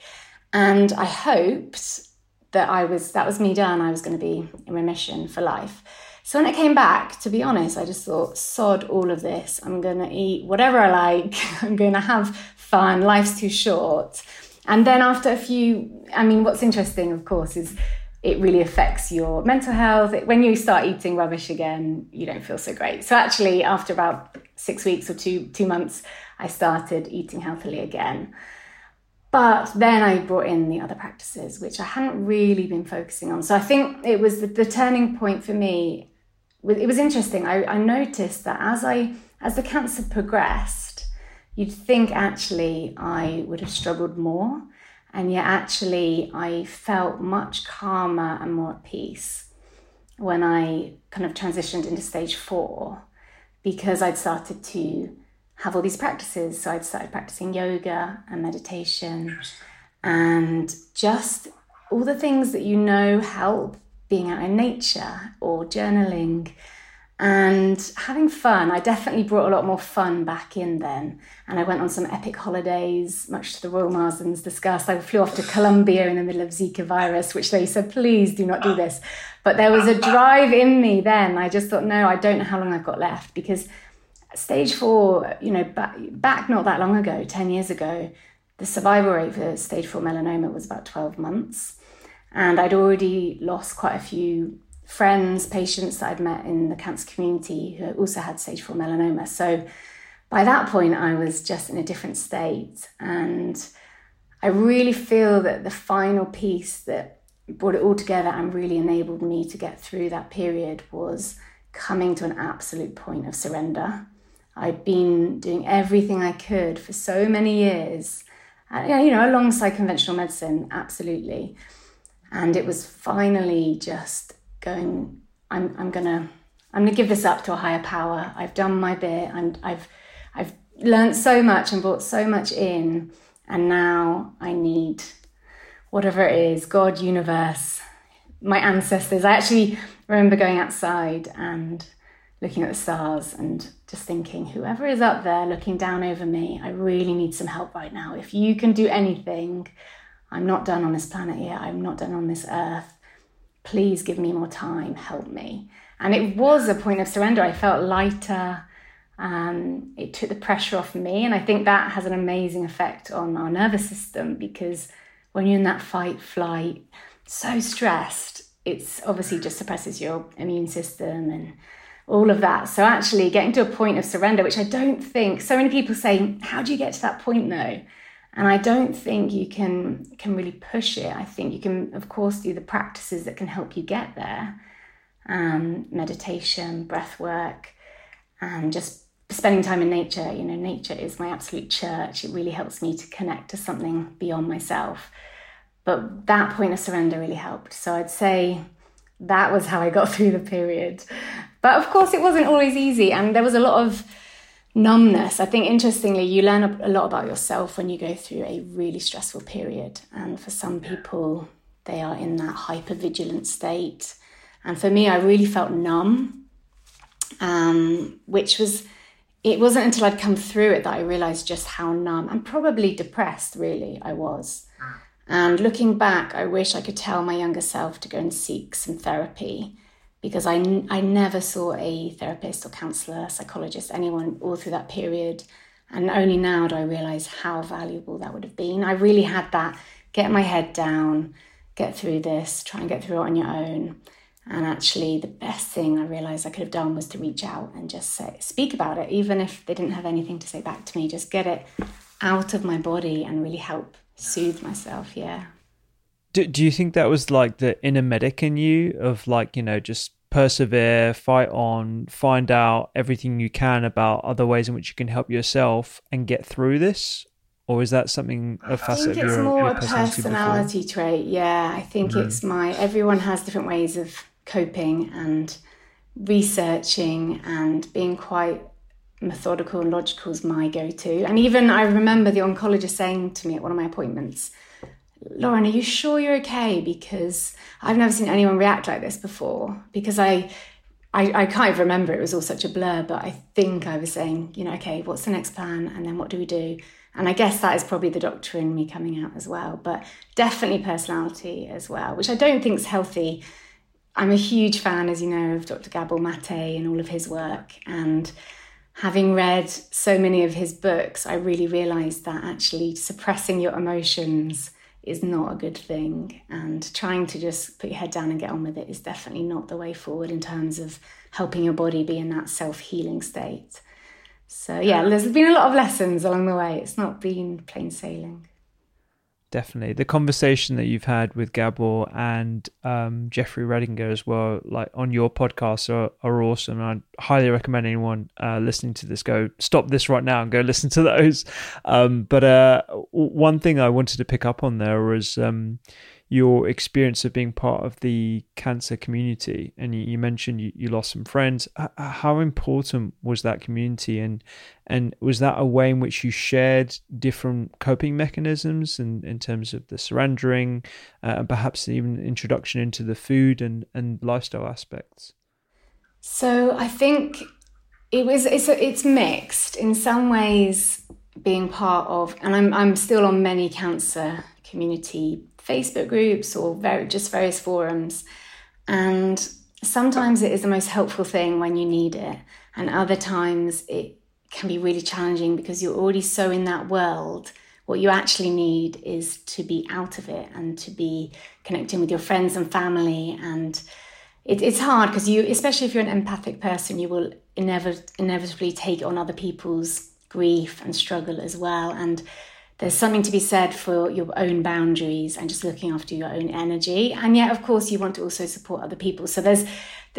[0.52, 2.08] And I hoped
[2.52, 3.80] that I was, that was me done.
[3.80, 5.82] I was going to be in remission for life.
[6.22, 9.60] So when it came back, to be honest, I just thought, sod all of this.
[9.64, 11.34] I'm going to eat whatever I like.
[11.62, 13.00] I'm going to have fun.
[13.00, 14.22] Life's too short.
[14.68, 17.74] And then after a few, I mean, what's interesting, of course, is
[18.22, 20.12] it really affects your mental health.
[20.24, 23.02] When you start eating rubbish again, you don't feel so great.
[23.02, 26.02] So actually, after about six weeks or two two months,
[26.38, 28.34] I started eating healthily again.
[29.30, 33.42] But then I brought in the other practices, which I hadn't really been focusing on.
[33.42, 36.10] So I think it was the, the turning point for me
[36.64, 37.46] it was interesting.
[37.46, 40.87] I, I noticed that as I as the cancer progressed,
[41.58, 44.62] you'd think actually I would have struggled more,
[45.12, 49.52] and yet actually I felt much calmer and more at peace
[50.18, 53.02] when I kind of transitioned into stage four
[53.64, 55.16] because I'd started to
[55.56, 56.60] have all these practices.
[56.60, 59.40] So I'd started practicing yoga and meditation
[60.04, 61.48] and just
[61.90, 66.52] all the things that you know help being out in nature or journaling.
[67.20, 68.70] And having fun.
[68.70, 71.18] I definitely brought a lot more fun back in then.
[71.48, 74.88] And I went on some epic holidays, much to the Royal Marsden's disgust.
[74.88, 78.36] I flew off to Colombia in the middle of Zika virus, which they said, please
[78.36, 79.00] do not do this.
[79.42, 81.38] But there was a drive in me then.
[81.38, 83.68] I just thought, no, I don't know how long I've got left because
[84.36, 88.12] stage four, you know, back, back not that long ago, 10 years ago,
[88.58, 91.78] the survival rate for stage four melanoma was about 12 months.
[92.30, 97.06] And I'd already lost quite a few friends, patients that I'd met in the cancer
[97.06, 99.28] community who also had stage four melanoma.
[99.28, 99.66] So
[100.30, 102.88] by that point, I was just in a different state.
[102.98, 103.68] And
[104.42, 109.20] I really feel that the final piece that brought it all together and really enabled
[109.20, 111.38] me to get through that period was
[111.72, 114.06] coming to an absolute point of surrender.
[114.56, 118.24] I'd been doing everything I could for so many years,
[118.74, 121.56] uh, you know, alongside conventional medicine, absolutely.
[122.32, 124.32] And it was finally just
[124.74, 126.28] going, I'm, I'm gonna,
[126.72, 128.32] I'm gonna give this up to a higher power.
[128.36, 129.88] I've done my bit and I've,
[130.34, 133.12] I've learned so much and brought so much in.
[133.48, 135.02] And now I need
[135.90, 137.80] whatever it is, God, universe,
[138.42, 139.24] my ancestors.
[139.24, 141.86] I actually remember going outside and
[142.42, 146.60] looking at the stars and just thinking, whoever is up there looking down over me,
[146.62, 148.14] I really need some help right now.
[148.14, 149.66] If you can do anything,
[150.30, 151.58] I'm not done on this planet yet.
[151.58, 152.97] I'm not done on this earth
[153.62, 155.70] please give me more time, help me.
[156.00, 157.42] And it was a point of surrender.
[157.42, 158.64] I felt lighter.
[159.18, 161.24] Um, it took the pressure off me.
[161.24, 164.88] And I think that has an amazing effect on our nervous system because
[165.32, 166.84] when you're in that fight, flight,
[167.26, 171.54] so stressed, it's obviously just suppresses your immune system and
[172.06, 172.68] all of that.
[172.68, 175.94] So actually getting to a point of surrender, which I don't think so many people
[175.94, 177.82] say, how do you get to that point though?
[178.38, 181.14] And I don't think you can can really push it.
[181.14, 184.60] I think you can, of course, do the practices that can help you get there.
[185.28, 187.70] Um, meditation, breath work,
[188.40, 190.32] and just spending time in nature.
[190.32, 192.24] You know, nature is my absolute church.
[192.24, 195.10] It really helps me to connect to something beyond myself.
[195.84, 197.72] But that point of surrender really helped.
[197.72, 198.60] So I'd say
[199.18, 201.04] that was how I got through the period.
[201.60, 204.04] But of course, it wasn't always easy, and there was a lot of
[204.74, 205.40] numbness.
[205.40, 208.98] I think interestingly, you learn a lot about yourself when you go through a really
[208.98, 210.00] stressful period.
[210.12, 211.48] And for some people,
[211.84, 214.14] they are in that hyper vigilant state.
[214.64, 216.44] And for me, I really felt numb,
[217.40, 218.86] um, which was,
[219.42, 222.94] it wasn't until I'd come through it that I realized just how numb and probably
[222.94, 224.66] depressed, really, I was.
[225.28, 228.74] And looking back, I wish I could tell my younger self to go and seek
[228.74, 229.76] some therapy
[230.20, 230.56] because I,
[230.90, 235.44] I never saw a therapist or counselor, psychologist, anyone all through that period.
[235.90, 238.84] And only now do I realize how valuable that would have been.
[238.84, 239.78] I really had that
[240.12, 241.34] get my head down,
[241.76, 244.00] get through this, try and get through it on your own.
[244.50, 247.72] And actually, the best thing I realized I could have done was to reach out
[247.74, 250.86] and just say, speak about it, even if they didn't have anything to say back
[250.86, 251.66] to me, just get it
[252.22, 255.16] out of my body and really help soothe myself.
[255.16, 255.44] Yeah.
[256.38, 259.62] Do, do you think that was like the inner medic in you of like, you
[259.64, 264.88] know, just persevere, fight on, find out everything you can about other ways in which
[264.88, 267.26] you can help yourself and get through this?
[267.66, 270.92] Or is that something a facet I think it's your, more your a personality before?
[270.92, 271.26] trait.
[271.26, 272.24] Yeah, I think mm.
[272.24, 274.14] it's my everyone has different ways of
[274.46, 275.58] coping and
[276.14, 278.62] researching and being quite
[279.20, 281.24] methodical and logical is my go-to.
[281.24, 284.52] And even I remember the oncologist saying to me at one of my appointments,
[285.20, 286.80] Lauren, are you sure you're okay?
[286.80, 289.82] Because I've never seen anyone react like this before.
[289.92, 290.50] Because I,
[291.12, 292.12] I, I can't even remember.
[292.12, 293.02] It was all such a blur.
[293.02, 295.88] But I think I was saying, you know, okay, what's the next plan?
[295.88, 296.78] And then what do we do?
[297.14, 299.78] And I guess that is probably the doctor in me coming out as well.
[299.82, 300.04] But
[300.34, 303.42] definitely personality as well, which I don't think is healthy.
[304.14, 305.90] I'm a huge fan, as you know, of Dr.
[305.90, 307.72] Gabor Mate and all of his work.
[307.86, 308.30] And
[308.94, 314.72] having read so many of his books, I really realized that actually suppressing your emotions
[315.08, 316.40] is not a good thing.
[316.48, 319.44] And trying to just put your head down and get on with it is definitely
[319.44, 320.98] not the way forward in terms of
[321.32, 323.80] helping your body be in that self healing state.
[324.46, 326.80] So, yeah, there's been a lot of lessons along the way.
[326.80, 328.48] It's not been plain sailing
[329.50, 334.90] definitely the conversation that you've had with Gabor and um, Jeffrey Rediger as well, like
[334.94, 336.80] on your podcast, are, are awesome.
[336.80, 340.60] I highly recommend anyone uh, listening to this go stop this right now and go
[340.68, 341.44] listen to those.
[341.84, 345.78] Um, but uh, one thing I wanted to pick up on there was um,
[346.28, 350.88] your experience of being part of the cancer community and you, you mentioned you, you,
[350.88, 354.44] lost some friends how important was that community and
[354.86, 359.72] and was that a way in which you shared different coping mechanisms in, in terms
[359.72, 360.82] of the surrendering
[361.22, 365.32] uh, and perhaps even introduction into the food and, and lifestyle aspects
[366.20, 367.42] So I think
[368.10, 371.02] it was it's it's mixed in some ways.
[371.40, 377.06] Being part of, and I'm I'm still on many cancer community Facebook groups or very
[377.06, 378.24] just various forums,
[378.86, 379.48] and
[379.82, 382.38] sometimes it is the most helpful thing when you need it,
[382.74, 384.18] and other times it
[384.50, 387.52] can be really challenging because you're already so in that world.
[387.86, 391.32] What you actually need is to be out of it and to be
[391.64, 393.38] connecting with your friends and family.
[393.40, 393.80] And
[394.44, 398.72] it, it's hard because you, especially if you're an empathic person, you will inevit- inevitably
[398.72, 401.90] take on other people's grief and struggle as well.
[401.90, 402.22] And
[402.78, 406.48] there's something to be said for your own boundaries and just looking after your own
[406.48, 407.12] energy.
[407.12, 409.26] And yet of course you want to also support other people.
[409.26, 409.64] So there's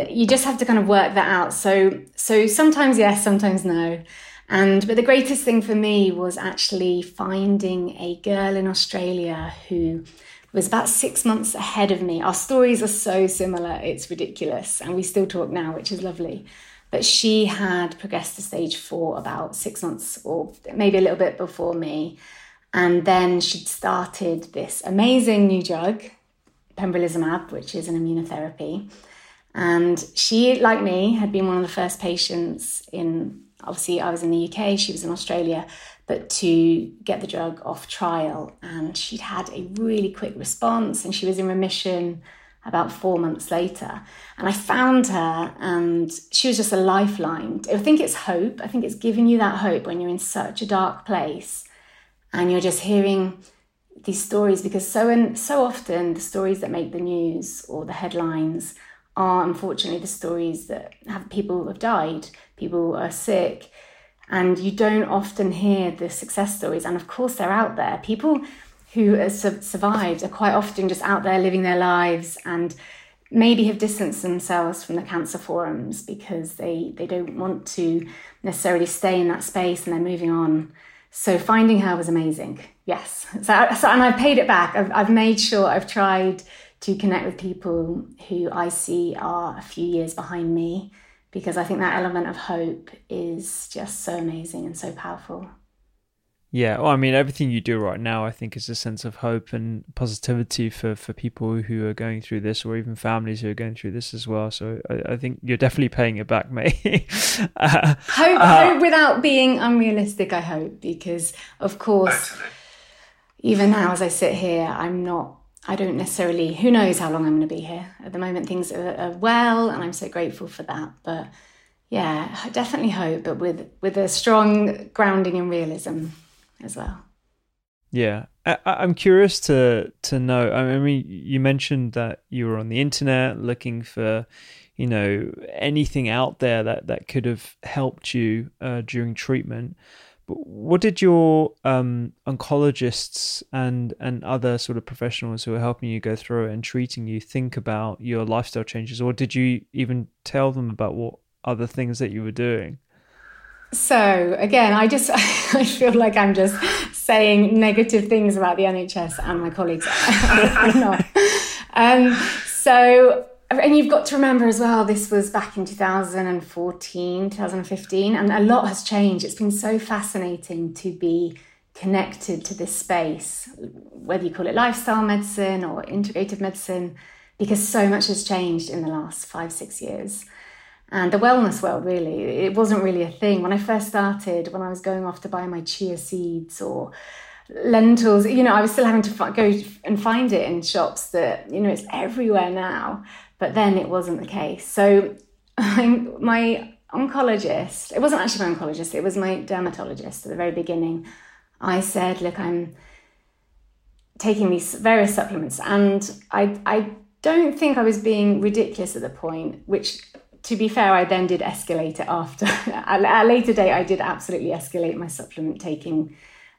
[0.09, 1.53] you just have to kind of work that out.
[1.53, 4.03] So so sometimes yes sometimes no.
[4.49, 10.03] And but the greatest thing for me was actually finding a girl in australia who
[10.51, 12.21] was about six months ahead of me.
[12.21, 13.79] Our stories are so similar.
[13.83, 14.81] It's ridiculous.
[14.81, 16.45] And we still talk now which is lovely.
[16.91, 21.37] But she had progressed to stage four about six months or maybe a little bit
[21.37, 22.17] before me
[22.73, 26.03] and then she'd started this amazing new drug,
[26.77, 28.89] pembrolizumab, which is an immunotherapy.
[29.55, 34.21] And she, like me, had been one of the first patients in, obviously, I was
[34.21, 35.65] in the UK, she was in Australia,
[36.05, 38.55] but to get the drug off trial.
[38.61, 42.21] And she'd had a really quick response and she was in remission
[42.65, 44.01] about four months later.
[44.37, 47.61] And I found her and she was just a lifeline.
[47.73, 48.61] I think it's hope.
[48.61, 51.63] I think it's giving you that hope when you're in such a dark place
[52.33, 53.43] and you're just hearing
[54.03, 57.93] these stories because so and so often the stories that make the news or the
[57.93, 58.75] headlines
[59.17, 63.69] are unfortunately the stories that have people have died, people are sick,
[64.29, 66.85] and you don't often hear the success stories.
[66.85, 67.99] And of course, they're out there.
[68.03, 68.41] People
[68.93, 72.75] who have survived are quite often just out there living their lives and
[73.31, 78.07] maybe have distanced themselves from the cancer forums because they, they don't want to
[78.41, 80.71] necessarily stay in that space and they're moving on.
[81.11, 82.59] So finding her was amazing.
[82.85, 83.25] Yes.
[83.41, 84.75] So, so and I've paid it back.
[84.75, 86.43] I've, I've made sure I've tried
[86.81, 90.91] to connect with people who I see are a few years behind me
[91.31, 95.49] because I think that element of hope is just so amazing and so powerful.
[96.51, 99.17] Yeah, well, I mean, everything you do right now, I think, is a sense of
[99.17, 103.51] hope and positivity for, for people who are going through this, or even families who
[103.51, 104.49] are going through this as well.
[104.49, 107.05] So I, I think you're definitely paying it back, mate.
[107.55, 110.33] uh, hope, uh, hope without being unrealistic.
[110.33, 112.35] I hope because, of course,
[113.39, 115.35] even now as I sit here, I'm not.
[115.67, 116.55] I don't necessarily.
[116.55, 117.85] Who knows how long I'm going to be here?
[118.03, 120.93] At the moment, things are, are well, and I'm so grateful for that.
[121.03, 121.27] But
[121.91, 126.07] yeah, I definitely hope, but with with a strong grounding in realism
[126.63, 127.03] as well.
[127.91, 130.51] Yeah, I, am curious to to know.
[130.51, 134.27] I mean, you mentioned that you were on the internet looking for,
[134.75, 139.75] you know, anything out there that that could have helped you uh, during treatment.
[140.27, 145.89] But what did your um, oncologists and and other sort of professionals who were helping
[145.89, 149.65] you go through it and treating you think about your lifestyle changes, or did you
[149.73, 152.77] even tell them about what other things that you were doing?
[153.71, 155.09] So again, I just
[155.55, 156.55] I feel like I'm just
[156.93, 159.87] saying negative things about the NHS and my colleagues.
[159.89, 161.05] I'm not.
[161.73, 162.13] Um,
[162.45, 168.31] so and you've got to remember as well, this was back in 2014, 2015, and
[168.31, 169.25] a lot has changed.
[169.25, 171.35] It's been so fascinating to be
[171.73, 176.95] connected to this space, whether you call it lifestyle medicine or integrative medicine,
[177.39, 180.25] because so much has changed in the last five, six years
[180.91, 183.41] and the wellness world really it wasn't really a thing.
[183.41, 186.91] When i first started when i was going off to buy my chia seeds or
[187.49, 189.51] lentils you know i was still having to go
[189.83, 193.03] and find it in shops that you know it's everywhere now.
[193.37, 194.65] But then it wasn't the case.
[194.65, 195.15] So
[195.57, 201.05] my oncologist it wasn't actually my oncologist it was my dermatologist at the very beginning.
[201.61, 202.75] I said look i'm
[204.17, 205.59] taking these various supplements.
[205.59, 210.01] And i i don't think i was being ridiculous at the point which
[210.43, 212.45] to be fair, I then did escalate it after.
[212.71, 216.15] at a later date, I did absolutely escalate my supplement taking.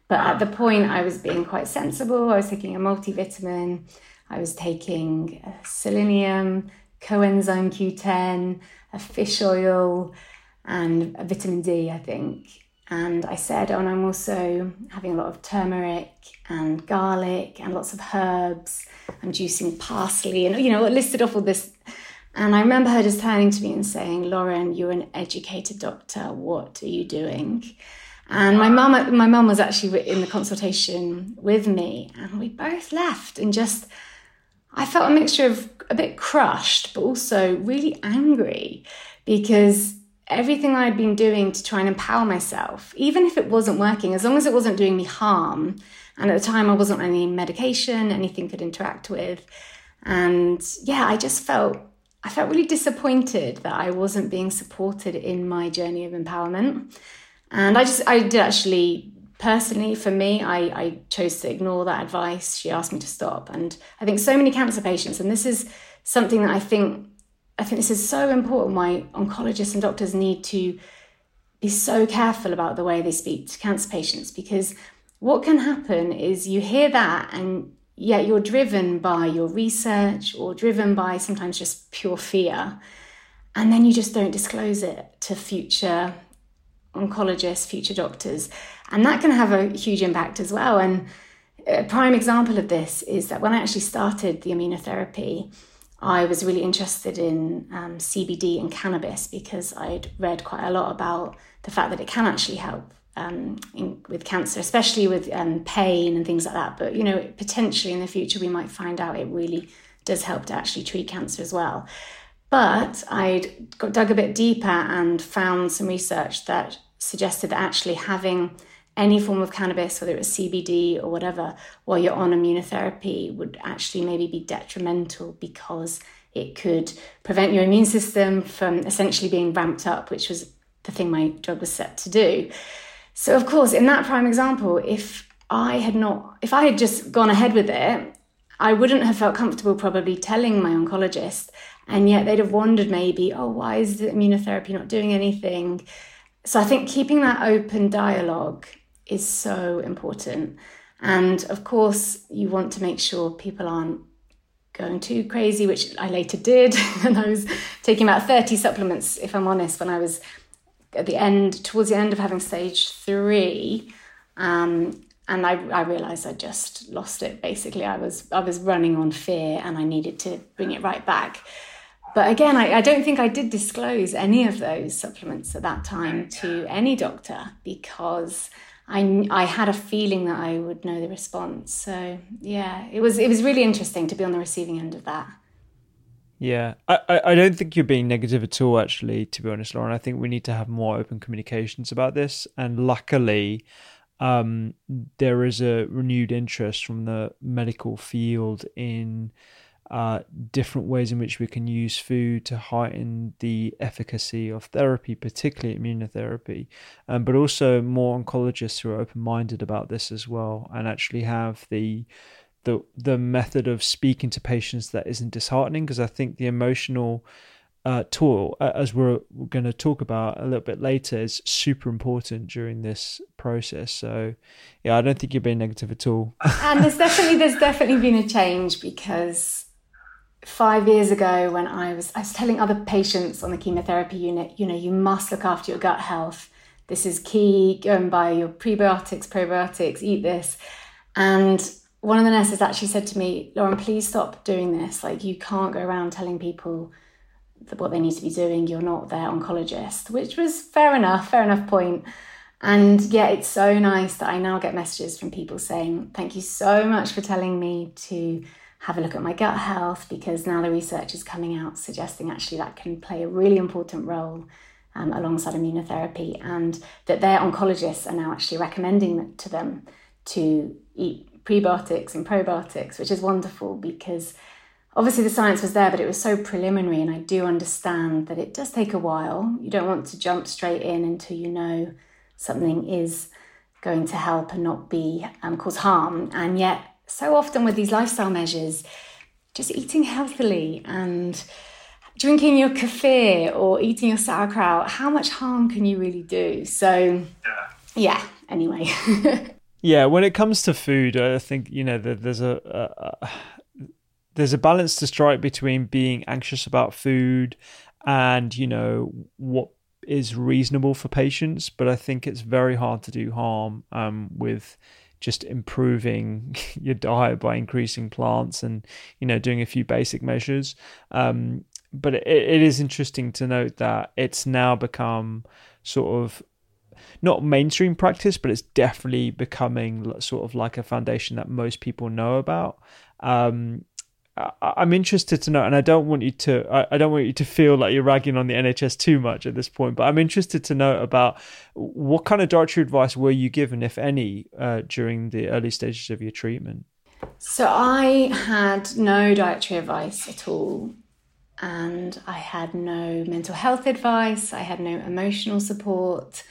[0.08, 2.30] But at the point, I was being quite sensible.
[2.30, 3.84] I was taking a multivitamin,
[4.28, 6.70] I was taking selenium,
[7.00, 8.60] coenzyme Q10,
[8.92, 10.14] a fish oil,
[10.64, 12.46] and a vitamin D, I think.
[12.88, 16.10] And I said, oh, and I'm also having a lot of turmeric
[16.48, 18.86] and garlic and lots of herbs.
[19.22, 21.72] I'm juicing parsley and, you know, listed off all this
[22.34, 26.32] and I remember her just turning to me and saying, Lauren, you're an educated doctor.
[26.32, 27.64] What are you doing?
[28.28, 32.92] And my mum, my mum was actually in the consultation with me, and we both
[32.92, 33.88] left and just,
[34.72, 38.84] I felt a mixture of a bit crushed, but also really angry
[39.24, 39.94] because
[40.28, 44.22] everything I'd been doing to try and empower myself, even if it wasn't working, as
[44.22, 45.74] long as it wasn't doing me harm,
[46.16, 49.44] and at the time I wasn't on any medication, anything could interact with.
[50.04, 51.78] And yeah, I just felt
[52.22, 56.96] I felt really disappointed that I wasn't being supported in my journey of empowerment.
[57.50, 62.02] And I just I did actually personally for me I, I chose to ignore that
[62.02, 62.56] advice.
[62.56, 63.48] She asked me to stop.
[63.48, 65.68] And I think so many cancer patients, and this is
[66.04, 67.06] something that I think
[67.58, 68.76] I think this is so important.
[68.76, 70.78] Why oncologists and doctors need to
[71.60, 74.74] be so careful about the way they speak to cancer patients because
[75.18, 80.54] what can happen is you hear that and yet you're driven by your research or
[80.54, 82.80] driven by sometimes just pure fear.
[83.54, 86.14] And then you just don't disclose it to future
[86.94, 88.48] oncologists future doctors.
[88.90, 90.78] And that can have a huge impact as well.
[90.78, 91.06] And
[91.66, 95.52] a prime example of this is that when i actually started the immunotherapy
[96.02, 100.90] I was really interested in um, CBD and cannabis because I'd read quite a lot
[100.90, 105.64] about the fact that it can actually help um, in, with cancer, especially with um,
[105.64, 106.76] pain and things like that.
[106.78, 109.68] But you know, potentially in the future, we might find out it really
[110.04, 111.86] does help to actually treat cancer as well.
[112.50, 117.94] But I'd got dug a bit deeper and found some research that suggested that actually
[117.94, 118.56] having
[118.96, 121.54] any form of cannabis, whether it was CBD or whatever,
[121.84, 126.00] while you're on immunotherapy would actually maybe be detrimental because
[126.34, 126.92] it could
[127.22, 130.52] prevent your immune system from essentially being ramped up, which was
[130.82, 132.50] the thing my drug was set to do.
[133.14, 137.12] So, of course, in that prime example, if I had not, if I had just
[137.12, 138.14] gone ahead with it,
[138.60, 141.50] I wouldn't have felt comfortable probably telling my oncologist.
[141.88, 145.86] And yet they'd have wondered maybe, oh, why is the immunotherapy not doing anything?
[146.44, 148.66] So I think keeping that open dialogue
[149.06, 150.56] is so important.
[151.00, 154.02] And of course, you want to make sure people aren't
[154.72, 156.76] going too crazy, which I later did.
[157.04, 157.46] and I was
[157.82, 160.20] taking about 30 supplements, if I'm honest, when I was
[160.94, 163.92] at the end, towards the end of having stage three.
[164.36, 167.40] Um, and I, I realized I just lost it.
[167.40, 171.04] Basically, I was I was running on fear, and I needed to bring it right
[171.06, 171.44] back.
[172.14, 175.84] But again, I, I don't think I did disclose any of those supplements at that
[175.84, 178.50] time to any doctor because
[178.88, 181.72] I, I had a feeling that I would know the response.
[181.72, 185.04] So yeah, it was it was really interesting to be on the receiving end of
[185.04, 185.28] that.
[186.40, 189.92] Yeah, I, I don't think you're being negative at all, actually, to be honest, Lauren.
[189.92, 192.48] I think we need to have more open communications about this.
[192.56, 193.66] And luckily,
[194.20, 194.72] um,
[195.18, 199.32] there is a renewed interest from the medical field in
[199.90, 200.20] uh,
[200.50, 205.78] different ways in which we can use food to heighten the efficacy of therapy, particularly
[205.78, 206.68] immunotherapy,
[207.08, 211.22] um, but also more oncologists who are open minded about this as well and actually
[211.24, 212.06] have the
[212.64, 217.24] the the method of speaking to patients that isn't disheartening because I think the emotional
[217.84, 221.40] uh, tool, uh, as we're, we're going to talk about a little bit later, is
[221.44, 223.90] super important during this process.
[223.90, 224.34] So,
[224.84, 226.34] yeah, I don't think you're being negative at all.
[226.62, 229.66] and there's definitely there's definitely been a change because
[230.44, 234.58] five years ago when I was I was telling other patients on the chemotherapy unit,
[234.58, 236.50] you know, you must look after your gut health.
[236.88, 237.80] This is key.
[237.82, 240.58] Go and buy your prebiotics, probiotics, eat this.
[241.16, 241.60] And
[242.00, 245.04] one of the nurses actually said to me, Lauren, please stop doing this.
[245.04, 246.92] Like you can't go around telling people
[247.76, 248.66] what they need to be doing.
[248.66, 252.04] You're not their oncologist, which was fair enough, fair enough point.
[252.62, 256.42] And yeah, it's so nice that I now get messages from people saying, Thank you
[256.42, 258.44] so much for telling me to
[258.80, 262.30] have a look at my gut health because now the research is coming out suggesting
[262.30, 264.46] actually that can play a really important role
[264.94, 269.86] um, alongside immunotherapy and that their oncologists are now actually recommending to them
[270.24, 274.34] to eat prebiotics and probiotics, which is wonderful because
[274.94, 277.00] obviously the science was there, but it was so preliminary.
[277.00, 279.56] And I do understand that it does take a while.
[279.60, 281.92] You don't want to jump straight in until you know
[282.36, 283.28] something is
[283.80, 286.30] going to help and not be um, cause harm.
[286.32, 288.84] And yet, so often with these lifestyle measures,
[289.54, 291.42] just eating healthily and
[292.16, 296.64] drinking your kefir or eating your sauerkraut, how much harm can you really do?
[296.64, 298.88] So, yeah, yeah anyway.
[299.82, 302.60] yeah, when it comes to food, I think, you know, there's a,
[303.22, 303.28] a,
[304.34, 307.56] there's a balance to strike between being anxious about food
[308.06, 309.68] and, you know, what
[310.06, 314.76] is reasonable for patients, but I think it's very hard to do harm um, with
[315.20, 318.86] just improving your diet by increasing plants and
[319.20, 320.74] you know doing a few basic measures.
[321.10, 325.44] Um, but it, it is interesting to note that it's now become
[325.82, 326.42] sort of
[327.22, 332.08] not mainstream practice but it's definitely becoming sort of like a foundation that most people
[332.08, 332.78] know about
[333.20, 333.84] um,
[334.36, 337.26] I, am interested to know, and I don't want you to, I, I, don't want
[337.26, 339.96] you to feel like you're ragging on the NHS too much at this point.
[339.96, 341.40] But I'm interested to know about
[341.74, 346.10] what kind of dietary advice were you given, if any, uh, during the early stages
[346.10, 346.84] of your treatment.
[347.38, 350.94] So I had no dietary advice at all,
[351.60, 354.52] and I had no mental health advice.
[354.52, 356.42] I had no emotional support.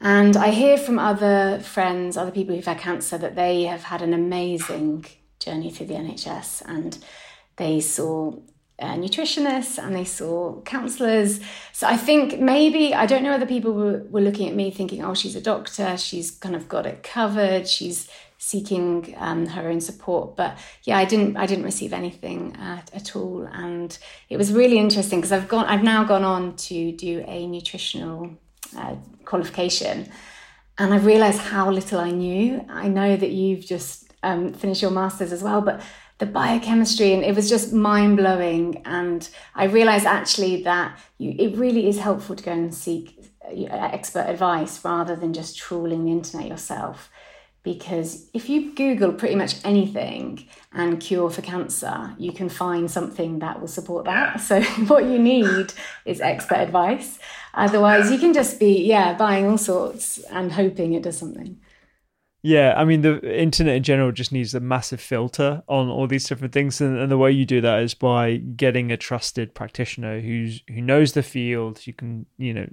[0.00, 4.02] And I hear from other friends, other people who've had cancer, that they have had
[4.02, 5.06] an amazing
[5.38, 6.98] journey through the NHS and
[7.56, 8.34] they saw
[8.78, 11.40] uh, nutritionists and they saw counselors.
[11.72, 15.04] So I think maybe, I don't know whether people were, were looking at me thinking,
[15.04, 19.80] oh, she's a doctor, she's kind of got it covered, she's seeking um, her own
[19.80, 20.36] support.
[20.36, 23.48] But yeah, I didn't, I didn't receive anything uh, at all.
[23.52, 23.96] And
[24.28, 28.30] it was really interesting because I've gone, I've now gone on to do a nutritional
[28.76, 30.08] uh, qualification.
[30.78, 32.64] And I realized how little I knew.
[32.68, 35.80] I know that you've just um, finished your master's as well, but
[36.18, 38.82] the biochemistry and it was just mind blowing.
[38.84, 43.50] And I realized actually that you, it really is helpful to go and seek uh,
[43.92, 47.10] expert advice rather than just trawling the internet yourself.
[47.64, 53.40] Because if you Google pretty much anything and cure for cancer, you can find something
[53.40, 54.40] that will support that.
[54.40, 55.72] So, what you need
[56.04, 57.18] is expert advice.
[57.54, 61.58] Otherwise, you can just be, yeah, buying all sorts and hoping it does something.
[62.46, 66.26] Yeah, I mean the internet in general just needs a massive filter on all these
[66.26, 70.20] different things, and, and, the way you do that is by getting a trusted practitioner
[70.20, 71.86] who's who knows the field.
[71.86, 72.66] You can you know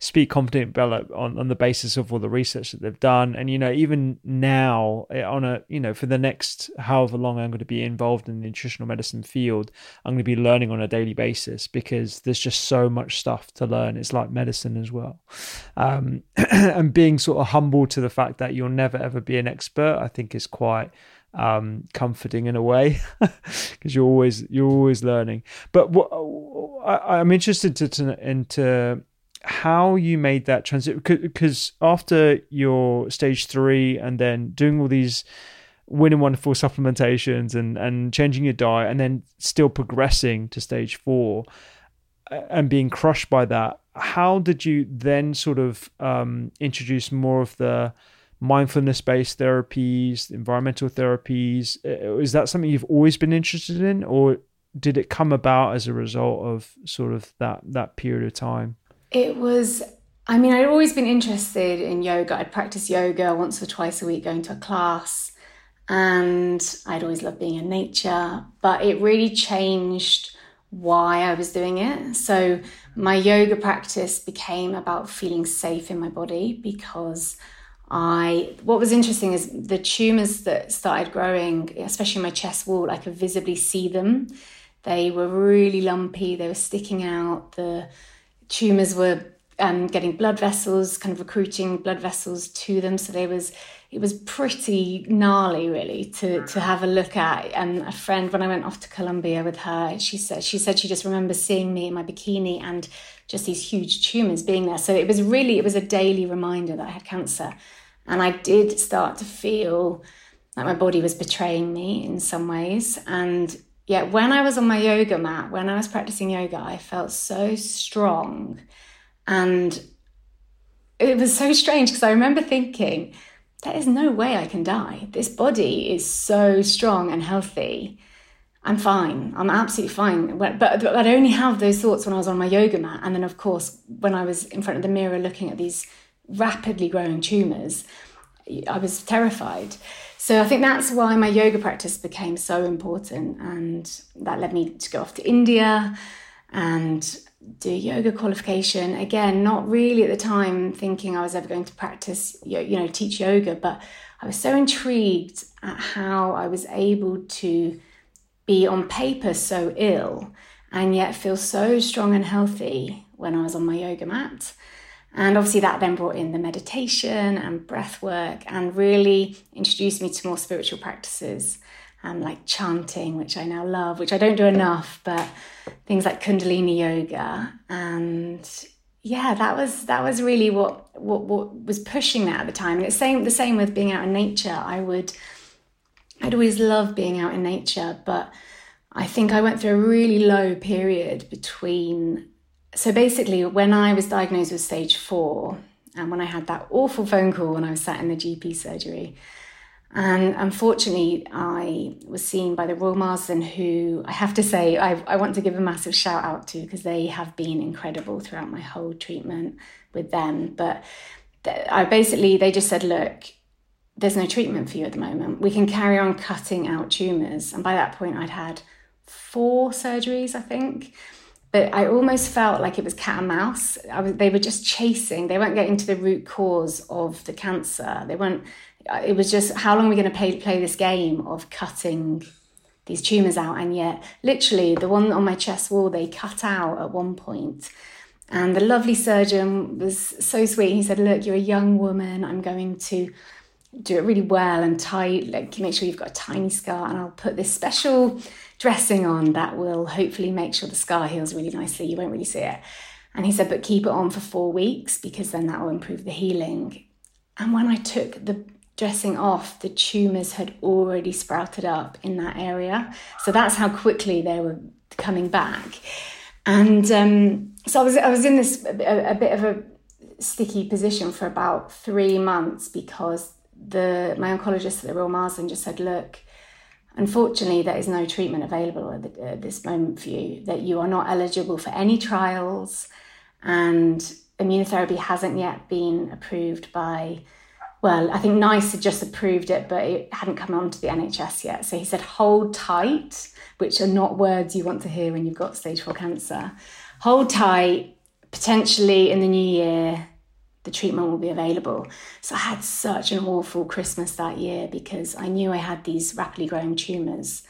[0.00, 3.56] speak confident on on the basis of all the research that they've done, and you
[3.56, 7.60] know even now eh, on a you know for the next however long I'm going
[7.60, 9.70] to be involved in the nutritional medicine field,
[10.04, 13.54] I'm going to be learning on a daily basis because there's just so much stuff
[13.54, 13.96] to learn.
[13.96, 15.20] It's like medicine as well,
[15.76, 19.48] um, and being sort of humble to the fact that you'll never ever be an
[19.48, 20.90] expert, I think is quite
[21.34, 25.42] um, comforting in a way because you're always you're always learning.
[25.72, 26.08] But what
[26.84, 29.02] I, am interested to, to into
[29.42, 35.24] how you made that transition because after your stage three and then doing all these
[35.86, 41.44] winning wonderful supplementations and and changing your diet and then still progressing to stage four
[42.48, 47.54] and being crushed by that how did you then sort of um, introduce more of
[47.58, 47.92] the
[48.40, 51.78] mindfulness based therapies, environmental therapies?
[51.84, 54.38] Uh, is that something you've always been interested in, or
[54.78, 58.76] did it come about as a result of sort of that that period of time?
[59.10, 59.82] It was.
[60.26, 62.36] I mean, I'd always been interested in yoga.
[62.36, 65.32] I'd practice yoga once or twice a week, going to a class,
[65.88, 68.44] and I'd always loved being in nature.
[68.62, 70.34] But it really changed
[70.70, 72.16] why I was doing it.
[72.16, 72.60] So
[72.96, 77.36] my yoga practice became about feeling safe in my body because
[77.90, 82.96] I what was interesting is the tumors that started growing, especially my chest wall, I
[82.96, 84.28] could visibly see them.
[84.82, 87.52] They were really lumpy, they were sticking out.
[87.52, 87.88] The
[88.48, 89.24] tumors were
[89.58, 92.98] um, getting blood vessels, kind of recruiting blood vessels to them.
[92.98, 93.52] So there was
[93.90, 97.52] it was pretty gnarly really to to have a look at.
[97.52, 100.78] And a friend when I went off to Colombia with her, she said she said
[100.78, 102.88] she just remembers seeing me in my bikini and
[103.28, 104.78] just these huge tumors being there.
[104.78, 107.54] So it was really, it was a daily reminder that I had cancer.
[108.06, 110.02] And I did start to feel
[110.56, 112.98] like my body was betraying me in some ways.
[113.06, 116.76] And yet, when I was on my yoga mat, when I was practicing yoga, I
[116.76, 118.60] felt so strong.
[119.26, 119.82] And
[120.98, 123.14] it was so strange because I remember thinking,
[123.62, 125.08] there is no way I can die.
[125.10, 127.98] This body is so strong and healthy.
[128.62, 129.34] I'm fine.
[129.36, 130.38] I'm absolutely fine.
[130.38, 133.00] But, but, I'd only have those thoughts when I was on my yoga mat.
[133.02, 135.86] And then, of course, when I was in front of the mirror looking at these
[136.28, 137.84] rapidly growing tumours,
[138.68, 139.76] I was terrified.
[140.18, 143.38] So I think that's why my yoga practice became so important.
[143.40, 145.98] And that led me to go off to India
[146.50, 147.18] and
[147.58, 148.94] do yoga qualification.
[148.94, 152.88] Again, not really at the time thinking I was ever going to practice, you know,
[152.88, 153.82] teach yoga, but
[154.20, 157.80] I was so intrigued at how I was able to
[158.46, 160.32] be on paper so ill
[160.72, 164.54] and yet feel so strong and healthy when I was on my yoga mat.
[165.16, 170.10] And obviously, that then brought in the meditation and breath work and really introduced me
[170.10, 171.58] to more spiritual practices
[172.04, 175.26] um, like chanting, which I now love, which I don't do enough, but
[175.86, 177.52] things like Kundalini yoga.
[177.70, 178.48] And
[179.02, 182.76] yeah, that was that was really what what, what was pushing that at the time.
[182.76, 184.50] And it's same the same with being out in nature.
[184.50, 185.14] I would
[186.20, 188.32] I'd always loved being out in nature, but
[188.92, 192.28] I think I went through a really low period between.
[192.74, 195.58] So basically, when I was diagnosed with stage four,
[195.96, 198.54] and when I had that awful phone call when I was sat in the GP
[198.56, 199.16] surgery,
[199.96, 205.00] And unfortunately, I was seen by the Royal Marsden, who I have to say, I,
[205.06, 208.50] I want to give a massive shout out to because they have been incredible throughout
[208.50, 209.56] my whole treatment
[209.92, 210.48] with them.
[210.56, 210.82] But
[211.70, 213.22] I basically, they just said, look,
[213.96, 215.40] there's no treatment for you at the moment.
[215.40, 217.52] We can carry on cutting out tumours.
[217.52, 218.62] And by that point, I'd had
[219.06, 220.94] four surgeries, I think.
[221.52, 223.78] But I almost felt like it was cat and mouse.
[223.86, 225.28] Was, they were just chasing.
[225.28, 228.02] They weren't getting to the root cause of the cancer.
[228.08, 228.42] They weren't
[228.88, 231.50] Uh, it was just how long are we going to play, play this game of
[231.50, 232.24] cutting
[232.86, 233.58] these tumors out?
[233.58, 237.70] And yet literally the one on my chest wall they cut out at one point.
[238.28, 240.72] And the lovely surgeon was so sweet.
[240.72, 242.24] He said look you're a young woman.
[242.24, 243.12] I'm going to
[243.82, 245.28] do it really well and tight.
[245.28, 248.20] Like make sure you've got a tiny scar and i'll put this special
[248.58, 251.86] dressing on that will hopefully make sure the scar heals really nicely.
[251.86, 252.60] You won't really see it.
[253.14, 256.04] And he said but keep it on for four weeks because then that will improve
[256.04, 256.84] the healing.
[257.36, 258.44] And when i took the
[258.76, 262.92] dressing off, the tumours had already sprouted up in that area.
[263.20, 264.58] So that's how quickly they were
[264.96, 265.80] coming back.
[266.46, 269.62] And um, so I was, I was in this a, a, bit of a
[270.18, 275.62] sticky position for about three months because the my oncologist at the Royal Marsden just
[275.62, 276.18] said, look,
[276.96, 280.80] unfortunately, there is no treatment available at, the, at this moment for you, that you
[280.80, 282.88] are not eligible for any trials,
[283.42, 287.22] and immunotherapy hasn't yet been approved by
[287.84, 290.86] well, I think NICE had just approved it, but it hadn't come on to the
[290.86, 291.66] NHS yet.
[291.66, 295.34] So he said, hold tight, which are not words you want to hear when you've
[295.34, 296.52] got stage four cancer.
[297.00, 297.94] Hold tight,
[298.30, 300.08] potentially in the new year,
[300.62, 301.86] the treatment will be available.
[302.22, 306.14] So I had such an awful Christmas that year because I knew I had these
[306.14, 307.42] rapidly growing tumours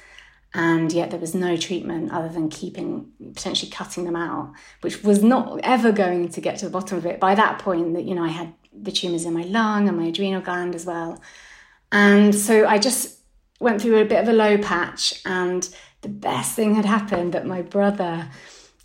[0.52, 5.22] and yet there was no treatment other than keeping potentially cutting them out which was
[5.22, 8.14] not ever going to get to the bottom of it by that point that you
[8.14, 11.20] know i had the tumours in my lung and my adrenal gland as well.
[11.92, 13.18] And so I just
[13.60, 15.68] went through a bit of a low patch, and
[16.02, 18.28] the best thing had happened that my brother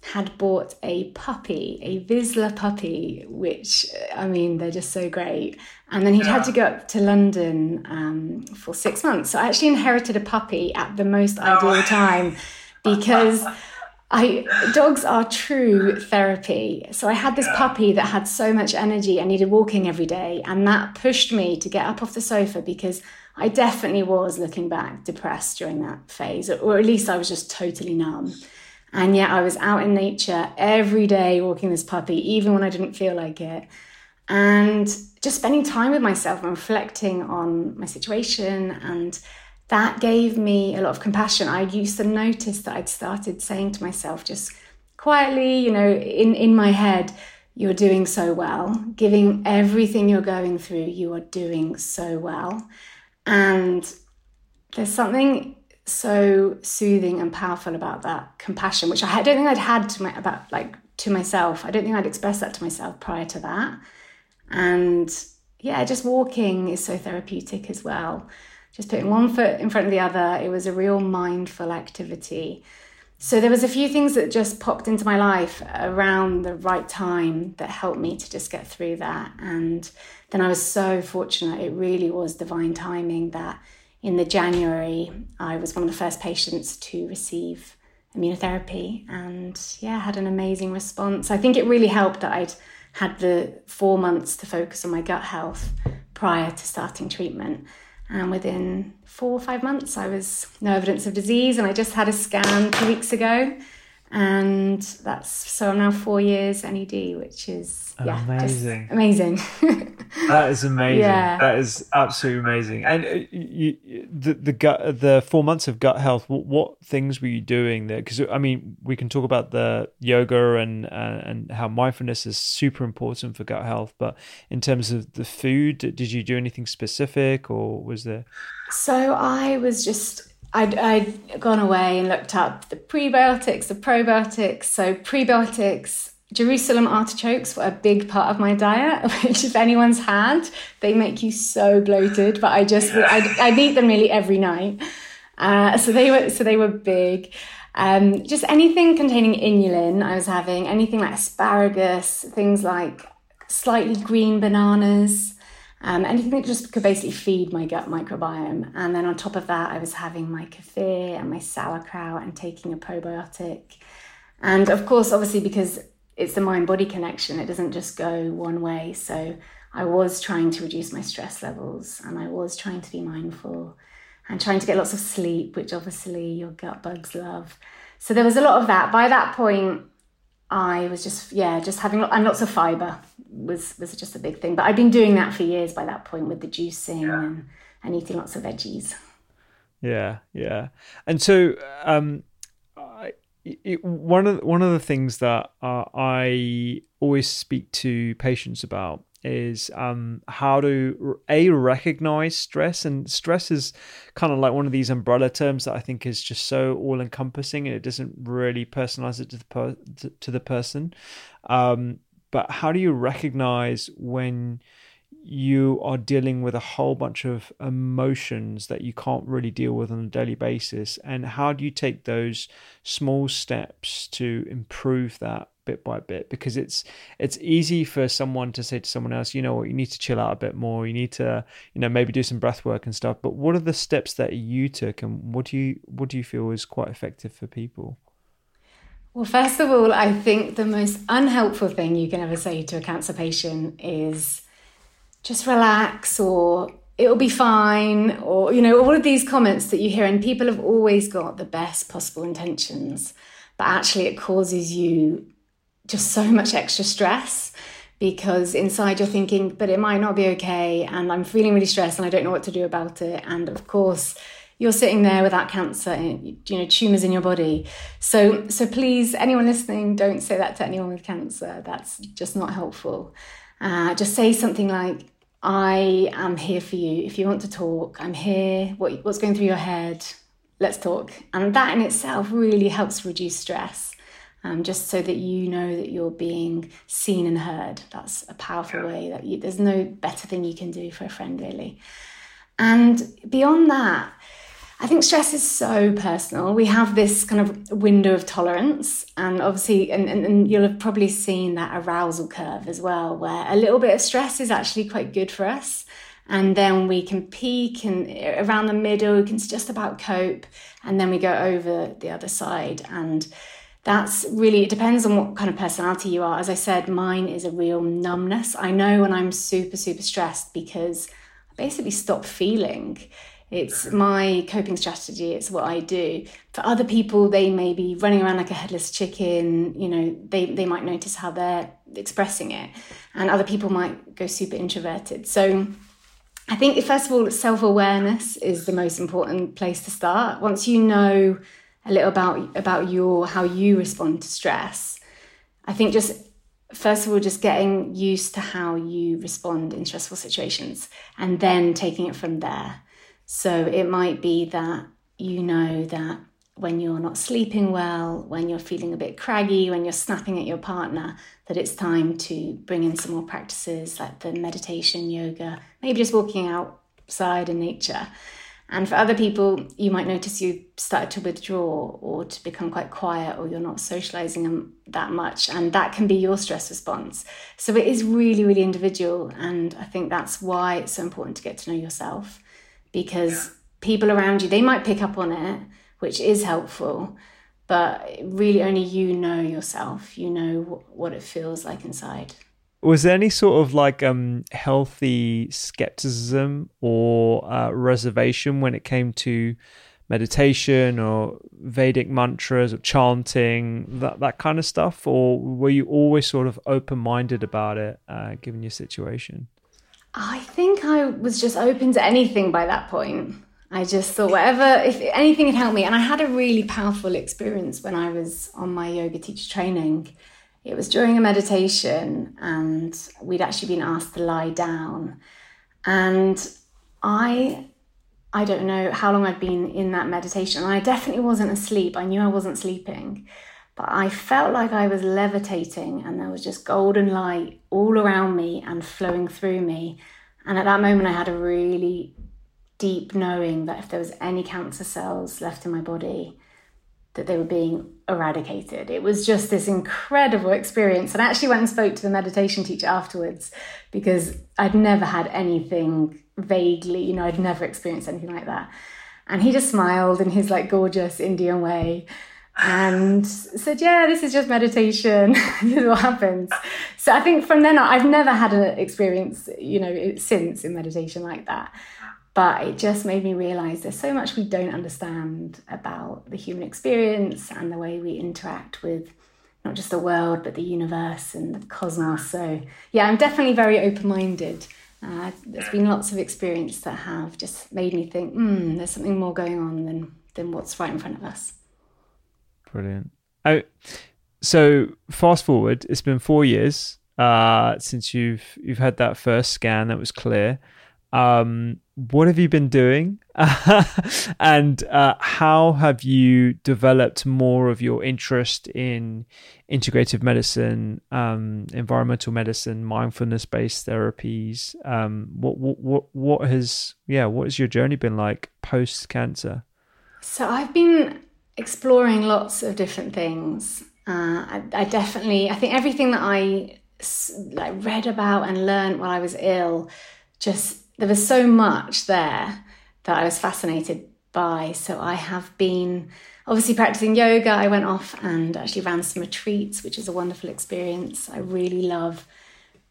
[0.01, 3.85] had bought a puppy, a Vizsla puppy, which
[4.15, 5.59] I mean, they're just so great.
[5.91, 6.33] And then he'd yeah.
[6.33, 9.31] had to go up to London um, for six months.
[9.31, 11.81] So I actually inherited a puppy at the most ideal oh.
[11.81, 12.37] time
[12.83, 13.45] because
[14.11, 16.85] I dogs are true therapy.
[16.91, 19.21] So I had this puppy that had so much energy.
[19.21, 22.61] I needed walking every day, and that pushed me to get up off the sofa
[22.61, 23.03] because
[23.37, 27.51] I definitely was looking back depressed during that phase, or at least I was just
[27.51, 28.33] totally numb.
[28.91, 32.69] And yet I was out in nature every day walking this puppy, even when I
[32.69, 33.67] didn't feel like it.
[34.27, 34.87] And
[35.21, 39.19] just spending time with myself and reflecting on my situation and
[39.69, 41.47] that gave me a lot of compassion.
[41.47, 44.51] I used to notice that I'd started saying to myself, just
[44.97, 47.13] quietly, you know, in, in my head,
[47.55, 48.73] you're doing so well.
[48.95, 52.67] Giving everything you're going through, you are doing so well.
[53.27, 53.91] And
[54.75, 55.55] there's something
[55.85, 60.17] so soothing and powerful about that compassion, which I don't think I'd had to my
[60.17, 61.63] about like to myself.
[61.63, 63.79] I don't think I'd expressed that to myself prior to that.
[64.49, 65.25] And
[65.59, 68.27] yeah, just walking is so therapeutic as well
[68.73, 70.39] just putting one foot in front of the other.
[70.43, 72.63] It was a real mindful activity.
[73.17, 76.87] So there was a few things that just popped into my life around the right
[76.87, 79.33] time that helped me to just get through that.
[79.39, 79.91] And
[80.29, 81.59] then I was so fortunate.
[81.59, 83.59] It really was divine timing that
[84.01, 87.75] in the January I was one of the first patients to receive
[88.15, 91.29] immunotherapy and yeah, had an amazing response.
[91.29, 92.53] I think it really helped that I'd
[92.93, 95.73] had the 4 months to focus on my gut health
[96.13, 97.65] prior to starting treatment.
[98.09, 101.57] And within four or five months, I was no evidence of disease.
[101.57, 103.55] And I just had a scan two weeks ago.
[104.11, 108.87] And that's so I'm now four years NED, which is yeah, amazing.
[108.89, 109.35] Amazing.
[110.27, 111.01] that is amazing.
[111.01, 111.37] Yeah.
[111.37, 112.85] That is absolutely amazing.
[112.85, 116.27] And uh, you, the the gut, the four months of gut health.
[116.27, 118.01] What, what things were you doing there?
[118.01, 122.37] Because I mean, we can talk about the yoga and uh, and how mindfulness is
[122.37, 123.93] super important for gut health.
[123.99, 124.17] But
[124.49, 128.25] in terms of the food, did you do anything specific, or was there?
[128.71, 134.65] So I was just I'd, I'd gone away and looked up the prebiotics, the probiotics.
[134.65, 140.49] So, prebiotics, Jerusalem artichokes were a big part of my diet, which, if anyone's had,
[140.79, 142.41] they make you so bloated.
[142.41, 144.81] But I just, I'd, I'd eat them nearly every night.
[145.37, 147.33] Uh, so they were, so they were big.
[147.75, 153.07] Um, just anything containing inulin, I was having anything like asparagus, things like
[153.47, 155.35] slightly green bananas
[155.81, 158.71] um, anything that just could basically feed my gut microbiome.
[158.75, 162.35] And then on top of that, I was having my kefir and my sauerkraut and
[162.35, 163.77] taking a probiotic.
[164.41, 165.79] And of course, obviously, because
[166.17, 168.91] it's the mind body connection, it doesn't just go one way.
[168.91, 169.37] So
[169.73, 173.77] I was trying to reduce my stress levels and I was trying to be mindful
[174.27, 177.57] and trying to get lots of sleep, which obviously your gut bugs love.
[177.99, 178.91] So there was a lot of that.
[178.91, 179.83] By that point,
[180.49, 182.99] I was just yeah, just having and lots of fiber
[183.29, 184.55] was was just a big thing.
[184.55, 187.23] But I'd been doing that for years by that point with the juicing yeah.
[187.23, 187.47] and,
[187.83, 188.95] and eating lots of veggies.
[189.81, 190.69] Yeah, yeah.
[191.07, 192.23] And so um,
[192.75, 193.13] I,
[193.45, 199.03] it, one of one of the things that uh, I always speak to patients about
[199.23, 203.73] is um, how to a recognize stress and stress is
[204.13, 207.01] kind of like one of these umbrella terms that i think is just so all
[207.01, 209.75] encompassing and it doesn't really personalize it to the per-
[210.21, 210.93] to the person
[211.49, 211.99] um,
[212.31, 214.61] but how do you recognize when
[215.23, 219.91] you are dealing with a whole bunch of emotions that you can't really deal with
[219.91, 220.97] on a daily basis?
[221.03, 222.47] And how do you take those
[222.83, 226.29] small steps to improve that bit by bit?
[226.29, 226.83] Because it's
[227.17, 229.67] it's easy for someone to say to someone else you know what?
[229.67, 230.87] You need to chill out a bit more.
[230.87, 233.17] You need to you know maybe do some breath work and stuff.
[233.21, 236.23] But what are the steps that you took and what do you what do you
[236.23, 237.97] feel is quite effective for people
[239.13, 242.77] well first of all i think the most unhelpful thing you can ever say to
[242.77, 244.41] a cancer patient is
[245.23, 249.89] just relax or it'll be fine or you know all of these comments that you
[249.89, 253.13] hear and people have always got the best possible intentions
[253.57, 255.25] but actually it causes you
[255.85, 257.51] just so much extra stress
[257.99, 261.99] because inside you're thinking, but it might not be okay, and I'm feeling really stressed
[261.99, 263.21] and I don't know what to do about it.
[263.27, 264.15] And of course,
[264.59, 267.65] you're sitting there without cancer, you know, tumors in your body.
[267.99, 271.63] So, so please, anyone listening, don't say that to anyone with cancer.
[271.65, 273.15] That's just not helpful.
[273.61, 275.05] Uh, just say something like,
[275.41, 277.05] "I am here for you.
[277.05, 278.75] If you want to talk, I'm here.
[278.77, 280.05] What, what's going through your head?
[280.59, 283.95] Let's talk." And that in itself really helps reduce stress
[284.43, 287.81] um, just so that you know that you're being seen and heard.
[287.91, 291.09] That's a powerful way that you, there's no better thing you can do for a
[291.09, 291.79] friend, really.
[292.57, 294.11] And beyond that,
[294.81, 296.53] I think stress is so personal.
[296.53, 300.79] We have this kind of window of tolerance, and obviously, and, and, and, you'll have
[300.79, 304.87] probably seen that arousal curve as well, where a little bit of stress is actually
[304.87, 305.85] quite good for us.
[306.29, 308.07] And then we can peak and
[308.47, 310.45] around the middle, we can just about cope,
[310.83, 312.83] and then we go over the other side.
[312.89, 313.27] And
[313.83, 317.29] that's really it depends on what kind of personality you are as i said mine
[317.29, 321.09] is a real numbness i know when i'm super super stressed because
[321.51, 322.97] i basically stop feeling
[323.51, 328.21] it's my coping strategy it's what i do for other people they may be running
[328.21, 332.69] around like a headless chicken you know they, they might notice how they're expressing it
[333.15, 335.65] and other people might go super introverted so
[336.47, 340.81] i think first of all self-awareness is the most important place to start once you
[340.81, 341.37] know
[341.85, 344.99] a little about about your how you respond to stress.
[345.65, 346.27] I think just
[346.73, 351.73] first of all just getting used to how you respond in stressful situations and then
[351.73, 352.81] taking it from there.
[353.31, 354.87] So it might be that
[355.19, 356.19] you know that
[356.55, 360.47] when you're not sleeping well, when you're feeling a bit craggy, when you're snapping at
[360.47, 361.15] your partner,
[361.45, 366.11] that it's time to bring in some more practices like the meditation, yoga, maybe just
[366.11, 368.07] walking outside in nature.
[368.67, 372.89] And for other people, you might notice you started to withdraw or to become quite
[372.89, 375.51] quiet or you're not socializing um, that much.
[375.51, 377.25] And that can be your stress response.
[377.57, 379.31] So it is really, really individual.
[379.37, 382.41] And I think that's why it's so important to get to know yourself
[382.91, 383.53] because yeah.
[383.81, 385.61] people around you, they might pick up on it,
[385.99, 387.15] which is helpful.
[387.67, 390.17] But really, only you know yourself.
[390.17, 392.33] You know what it feels like inside
[392.81, 399.11] was there any sort of like um healthy skepticism or uh, reservation when it came
[399.11, 399.55] to
[400.09, 406.25] meditation or Vedic mantras or chanting that that kind of stuff, or were you always
[406.25, 409.47] sort of open minded about it, uh, given your situation?
[410.13, 413.35] I think I was just open to anything by that point.
[413.71, 417.13] I just thought whatever, if anything had helped me, and I had a really powerful
[417.13, 420.15] experience when I was on my yoga teacher training
[420.63, 425.19] it was during a meditation, and we'd actually been asked to lie down.
[425.85, 426.49] And
[427.01, 427.67] I
[428.31, 430.63] I don't know how long I'd been in that meditation.
[430.63, 431.97] I definitely wasn't asleep.
[431.97, 433.27] I knew I wasn't sleeping.
[433.79, 438.35] But I felt like I was levitating and there was just golden light all around
[438.35, 440.01] me and flowing through me.
[440.45, 442.13] And at that moment, I had a really
[442.77, 446.37] deep knowing that if there was any cancer cells left in my body,
[447.13, 448.89] that they were being eradicated.
[448.89, 451.13] It was just this incredible experience.
[451.13, 453.49] And I actually went and spoke to the meditation teacher afterwards
[453.91, 458.69] because I'd never had anything vaguely, you know, I'd never experienced anything like that.
[459.25, 462.07] And he just smiled in his like gorgeous Indian way
[462.61, 465.33] and said, "Yeah, this is just meditation.
[465.61, 466.49] this is what happens."
[466.97, 470.73] So I think from then on, I've never had an experience, you know, since in
[470.73, 471.73] meditation like that.
[472.33, 476.63] But it just made me realize there's so much we don't understand about the human
[476.63, 479.09] experience and the way we interact with
[479.65, 482.29] not just the world, but the universe and the cosmos.
[482.29, 484.67] So, yeah, I'm definitely very open minded.
[485.01, 489.17] Uh, there's been lots of experience that have just made me think, hmm, there's something
[489.17, 491.53] more going on than, than what's right in front of us.
[492.71, 493.11] Brilliant.
[493.45, 493.61] Oh,
[494.41, 499.89] so fast forward, it's been four years uh, since you've you've had that first scan
[499.89, 500.59] that was clear.
[501.11, 501.79] Um,
[502.11, 503.19] what have you been doing
[504.39, 509.25] and uh, how have you developed more of your interest in
[509.71, 517.45] integrative medicine um, environmental medicine mindfulness based therapies um, what, what what has yeah what
[517.45, 519.63] has your journey been like post cancer
[520.21, 521.19] so i've been
[521.59, 526.79] exploring lots of different things uh, I, I definitely i think everything that i
[527.51, 529.89] like read about and learned while i was ill
[530.39, 532.63] just there was so much there
[533.03, 534.73] that I was fascinated by.
[534.73, 536.09] So I have been
[536.45, 537.49] obviously practicing yoga.
[537.49, 541.29] I went off and actually ran some retreats, which is a wonderful experience.
[541.29, 542.27] I really love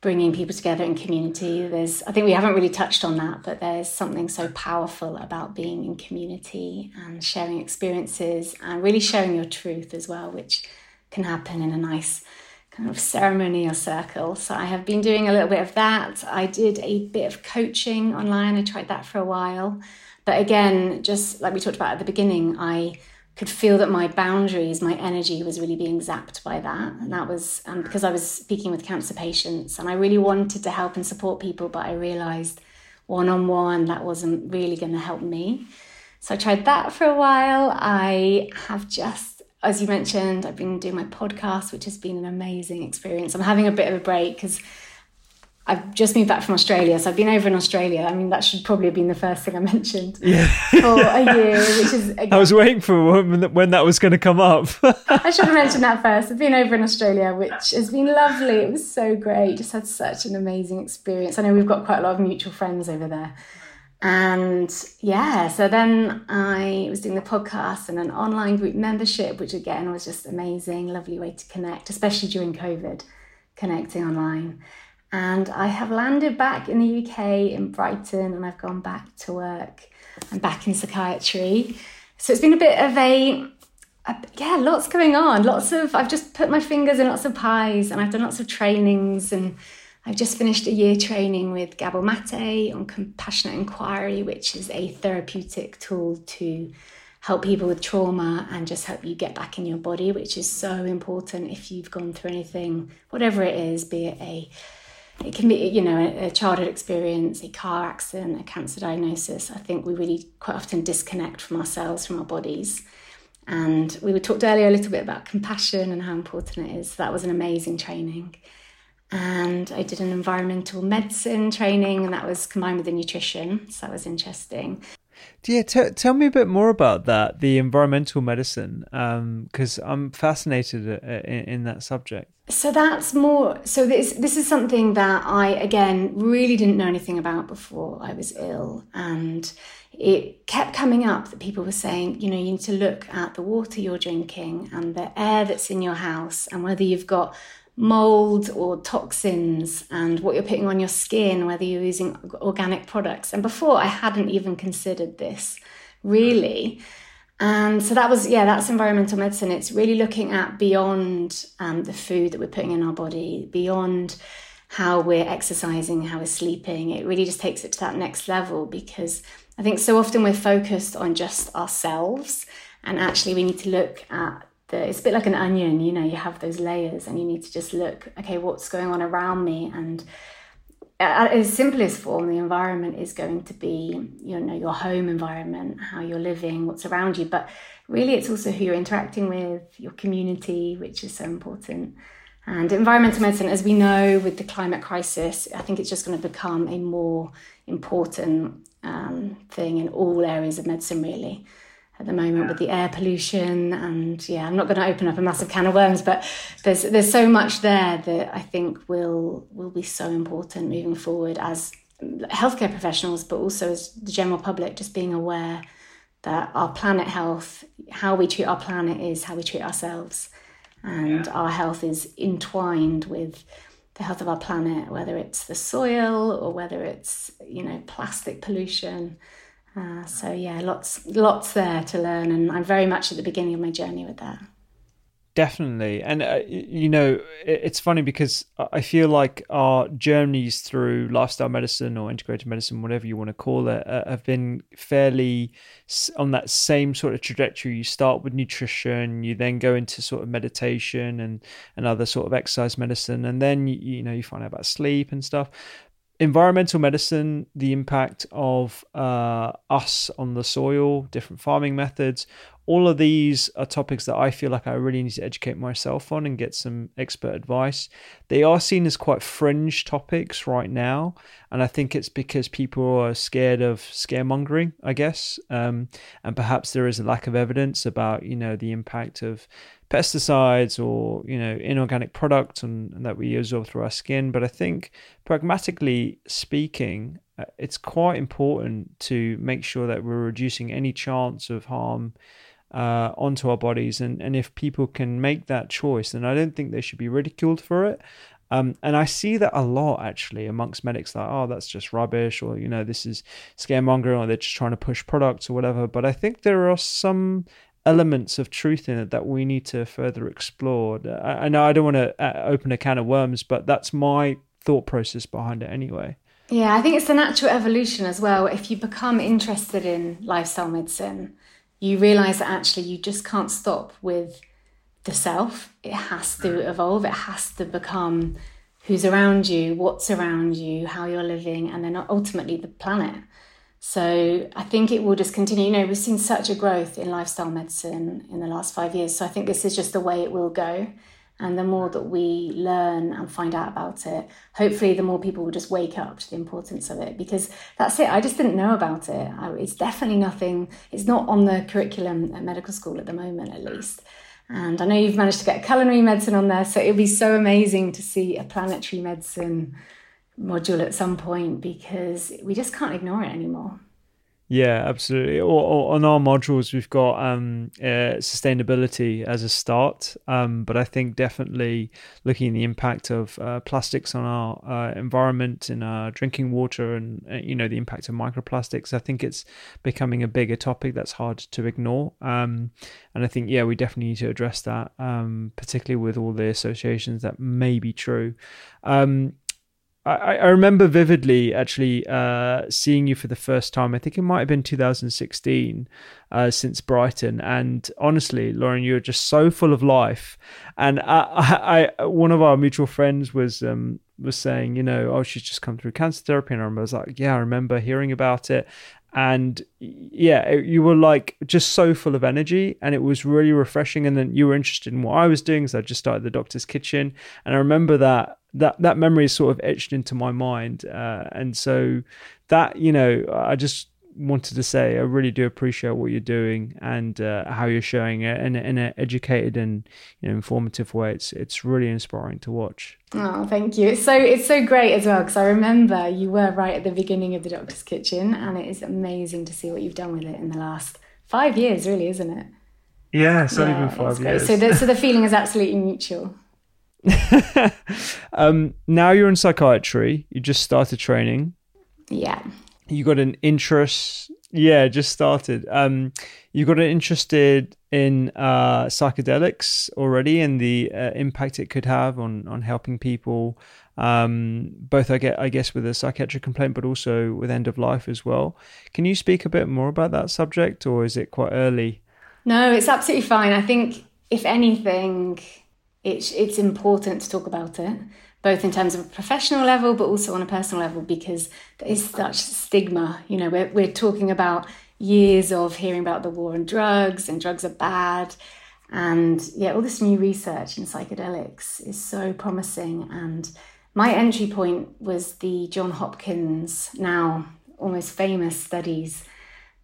[0.01, 1.67] bringing people together in community.
[1.67, 5.57] There's, I think we haven't really touched on that, but there's something so powerful about
[5.57, 10.69] being in community and sharing experiences and really sharing your truth as well, which
[11.11, 12.25] can happen in a nice
[12.71, 14.37] kind of ceremony or circle.
[14.37, 16.23] So I have been doing a little bit of that.
[16.25, 18.55] I did a bit of coaching online.
[18.55, 19.81] I tried that for a while.
[20.25, 23.01] But again, just like we talked about at the beginning, I
[23.39, 26.93] could feel that my boundaries, my energy was really being zapped by that.
[26.95, 30.64] And that was um, because I was speaking with cancer patients and I really wanted
[30.64, 32.61] to help and support people, but I realized
[33.07, 35.66] one on one that wasn't really going to help me.
[36.18, 37.70] So I tried that for a while.
[37.74, 42.24] I have just as you mentioned, I've been doing my podcast, which has been an
[42.24, 43.34] amazing experience.
[43.34, 44.61] I'm having a bit of a break because
[45.69, 48.01] I've just moved back from Australia, so I've been over in Australia.
[48.09, 50.47] I mean, that should probably have been the first thing I mentioned yeah.
[50.71, 52.09] for a year, which is.
[52.11, 54.69] Again, I was waiting for when that was going to come up.
[54.83, 56.33] I should have mentioned that first.
[56.33, 58.57] I've been over in Australia, which has been lovely.
[58.57, 59.59] It was so great.
[59.59, 61.39] Just had such an amazing experience.
[61.39, 63.37] I know we've got quite a lot of mutual friends over there.
[64.01, 69.53] And yeah, so then I was doing the podcast and an online group membership, which
[69.53, 73.03] again was just amazing, lovely way to connect, especially during COVID,
[73.55, 74.62] connecting online.
[75.11, 77.19] And I have landed back in the UK
[77.53, 79.89] in Brighton and I've gone back to work.
[80.31, 81.77] I'm back in psychiatry.
[82.19, 83.47] So it's been a bit of a,
[84.07, 85.45] a yeah, lots going on.
[85.45, 88.39] Lots of, I've just put my fingers in lots of pies and I've done lots
[88.39, 89.57] of trainings and
[90.05, 94.89] I've just finished a year training with Gabor Mate on compassionate inquiry, which is a
[94.89, 96.73] therapeutic tool to
[97.21, 100.51] help people with trauma and just help you get back in your body, which is
[100.51, 104.49] so important if you've gone through anything, whatever it is, be it a
[105.25, 109.59] it can be you know a, childhood experience a car accident a cancer diagnosis i
[109.59, 112.83] think we really quite often disconnect from ourselves from our bodies
[113.47, 117.12] and we talked earlier a little bit about compassion and how important it is that
[117.12, 118.35] was an amazing training
[119.11, 123.71] and I did an environmental medicine training, and that was combined with the nutrition.
[123.71, 124.83] So that was interesting.
[125.47, 130.11] Yeah, t- tell me a bit more about that, the environmental medicine, because um, I'm
[130.11, 132.31] fascinated uh, in, in, that subject.
[132.51, 133.59] So that's more.
[133.64, 138.12] So this this is something that I again really didn't know anything about before I
[138.12, 139.51] was ill, and
[139.93, 143.35] it kept coming up that people were saying, you know, you need to look at
[143.35, 147.35] the water you're drinking and the air that's in your house, and whether you've got
[147.79, 153.33] mold or toxins and what you're putting on your skin, whether you're using organic products.
[153.33, 155.61] And before, I hadn't even considered this
[156.03, 156.81] really.
[157.39, 159.53] And so that was, yeah, that's environmental medicine.
[159.53, 164.16] It's really looking at beyond um, the food that we're putting in our body, beyond
[164.70, 166.91] how we're exercising, how we're sleeping.
[166.91, 169.22] It really just takes it to that next level because
[169.57, 172.45] I think so often we're focused on just ourselves.
[172.83, 175.93] And actually, we need to look at the, it's a bit like an onion, you
[175.93, 179.03] know, you have those layers and you need to just look, okay, what's going on
[179.03, 179.73] around me?
[179.75, 180.05] And
[181.01, 185.81] at its simplest form, the environment is going to be, you know, your home environment,
[185.81, 187.25] how you're living, what's around you.
[187.25, 187.49] But
[187.89, 191.95] really, it's also who you're interacting with, your community, which is so important.
[192.47, 196.19] And environmental medicine, as we know with the climate crisis, I think it's just going
[196.21, 197.33] to become a more
[197.66, 201.47] important um, thing in all areas of medicine, really
[201.99, 205.19] at the moment with the air pollution and yeah i'm not going to open up
[205.19, 206.25] a massive can of worms but
[206.65, 211.39] there's there's so much there that i think will will be so important moving forward
[211.39, 211.73] as
[212.31, 215.63] healthcare professionals but also as the general public just being aware
[216.23, 220.31] that our planet health how we treat our planet is how we treat ourselves.
[220.83, 221.33] And yeah.
[221.33, 223.45] our health is entwined with
[223.95, 228.41] the health of our planet, whether it's the soil or whether it's, you know, plastic
[228.41, 229.17] pollution.
[229.79, 233.55] Uh, so yeah, lots lots there to learn, and I'm very much at the beginning
[233.55, 234.41] of my journey with that.
[235.35, 241.49] Definitely, and uh, you know, it's funny because I feel like our journeys through lifestyle
[241.49, 245.53] medicine or integrated medicine, whatever you want to call it, uh, have been fairly
[246.16, 247.76] on that same sort of trajectory.
[247.76, 251.45] You start with nutrition, you then go into sort of meditation and
[251.76, 254.66] and other sort of exercise medicine, and then you, you know you find out about
[254.66, 255.51] sleep and stuff
[256.21, 262.27] environmental medicine, the impact of uh, us on the soil, different farming methods,
[262.69, 266.12] all of these are topics that I feel like I really need to educate myself
[266.12, 267.89] on and get some expert advice.
[268.29, 271.14] They are seen as quite fringe topics right now,
[271.51, 275.89] and I think it's because people are scared of scaremongering, I guess, um,
[276.23, 279.49] and perhaps there is a lack of evidence about you know the impact of
[279.91, 284.30] pesticides or you know inorganic products and, and that we absorb through our skin.
[284.30, 284.91] But I think
[285.24, 291.66] pragmatically speaking, uh, it's quite important to make sure that we're reducing any chance of
[291.66, 292.14] harm
[292.72, 294.01] uh, onto our bodies.
[294.01, 297.09] And, and if people can make that choice, then I don't think they should be
[297.09, 298.01] ridiculed for it.
[298.51, 302.41] Um, and I see that a lot actually amongst medics, like, oh, that's just rubbish,
[302.41, 303.22] or, you know, this is
[303.59, 305.86] scaremongering, or they're just trying to push products or whatever.
[305.86, 307.45] But I think there are some
[307.89, 311.01] elements of truth in it that we need to further explore.
[311.07, 313.93] I, I know I don't want to uh, open a can of worms, but that's
[313.93, 316.16] my thought process behind it anyway.
[316.51, 318.47] Yeah, I think it's the natural evolution as well.
[318.47, 321.36] If you become interested in lifestyle medicine,
[321.80, 324.41] you realize that actually you just can't stop with
[325.05, 325.74] the self.
[325.82, 328.36] It has to evolve, it has to become
[328.84, 333.22] who's around you, what's around you, how you're living, and then ultimately the planet.
[333.81, 335.66] So I think it will just continue.
[335.66, 339.16] You know, we've seen such a growth in lifestyle medicine in the last five years.
[339.16, 340.89] So I think this is just the way it will go.
[341.41, 345.45] And the more that we learn and find out about it, hopefully, the more people
[345.45, 347.16] will just wake up to the importance of it.
[347.16, 348.12] Because that's it.
[348.12, 349.31] I just didn't know about it.
[349.39, 353.55] I, it's definitely nothing, it's not on the curriculum at medical school at the moment,
[353.55, 354.03] at least.
[354.49, 356.64] And I know you've managed to get culinary medicine on there.
[356.64, 359.76] So it would be so amazing to see a planetary medicine
[360.41, 363.80] module at some point because we just can't ignore it anymore.
[364.51, 365.41] Yeah, absolutely.
[365.41, 370.74] Or, or, on our modules, we've got um, uh, sustainability as a start, um, but
[370.74, 371.91] I think definitely
[372.24, 376.95] looking at the impact of uh, plastics on our uh, environment and our drinking water,
[376.95, 378.95] and uh, you know the impact of microplastics.
[378.95, 379.45] I think it's
[379.82, 382.70] becoming a bigger topic that's hard to ignore, um,
[383.14, 386.49] and I think yeah, we definitely need to address that, um, particularly with all the
[386.49, 388.32] associations that may be true.
[388.82, 389.34] Um,
[390.09, 393.95] I, I remember vividly actually uh, seeing you for the first time.
[393.95, 395.89] I think it might have been 2016
[396.31, 397.41] uh, since Brighton.
[397.41, 400.39] And honestly, Lauren, you're just so full of life.
[400.77, 405.23] And I, I, one of our mutual friends was um, was saying, you know, oh,
[405.23, 406.55] she's just come through cancer therapy.
[406.55, 408.67] And I was like, yeah, I remember hearing about it.
[409.15, 414.07] And yeah, you were like just so full of energy, and it was really refreshing.
[414.07, 416.31] And then you were interested in what I was doing, so I just started the
[416.31, 417.15] doctor's kitchen.
[417.45, 421.25] And I remember that that that memory is sort of etched into my mind, uh,
[421.33, 422.03] and so
[422.49, 423.89] that you know, I just
[424.19, 428.23] wanted to say I really do appreciate what you're doing and uh, how you're showing
[428.23, 429.89] it in, in an educated and
[430.21, 431.12] you know, informative way.
[431.12, 432.99] It's it's really inspiring to watch.
[433.14, 433.89] Oh, thank you.
[433.89, 436.91] It's so it's so great as well because I remember you were right at the
[436.91, 440.25] beginning of the Doctor's Kitchen, and it is amazing to see what you've done with
[440.25, 442.47] it in the last five years, really, isn't it?
[443.12, 444.47] Yeah, it's yeah, been five years.
[444.47, 446.35] So the, so the feeling is absolutely mutual.
[448.33, 450.27] um, now you're in psychiatry.
[450.31, 451.55] You just started training.
[452.11, 452.43] Yeah.
[452.89, 454.30] You got an interest.
[454.51, 455.66] Yeah, just started.
[455.70, 456.12] Um,
[456.53, 462.49] you got interested in uh, psychedelics already and the uh, impact it could have on
[462.49, 463.59] on helping people.
[463.99, 467.78] Um, both I get, I guess, with a psychiatric complaint, but also with end of
[467.78, 468.57] life as well.
[468.95, 472.01] Can you speak a bit more about that subject, or is it quite early?
[472.45, 473.53] No, it's absolutely fine.
[473.53, 475.41] I think if anything,
[476.05, 477.99] it's it's important to talk about it
[478.43, 481.89] both in terms of a professional level but also on a personal level because there
[481.89, 484.66] is such stigma you know we're, we're talking about
[484.98, 488.35] years of hearing about the war on drugs and drugs are bad.
[488.90, 493.09] And yeah all this new research in psychedelics is so promising.
[493.10, 493.51] And
[493.94, 497.47] my entry point was the john hopkins now
[497.78, 499.24] almost famous studies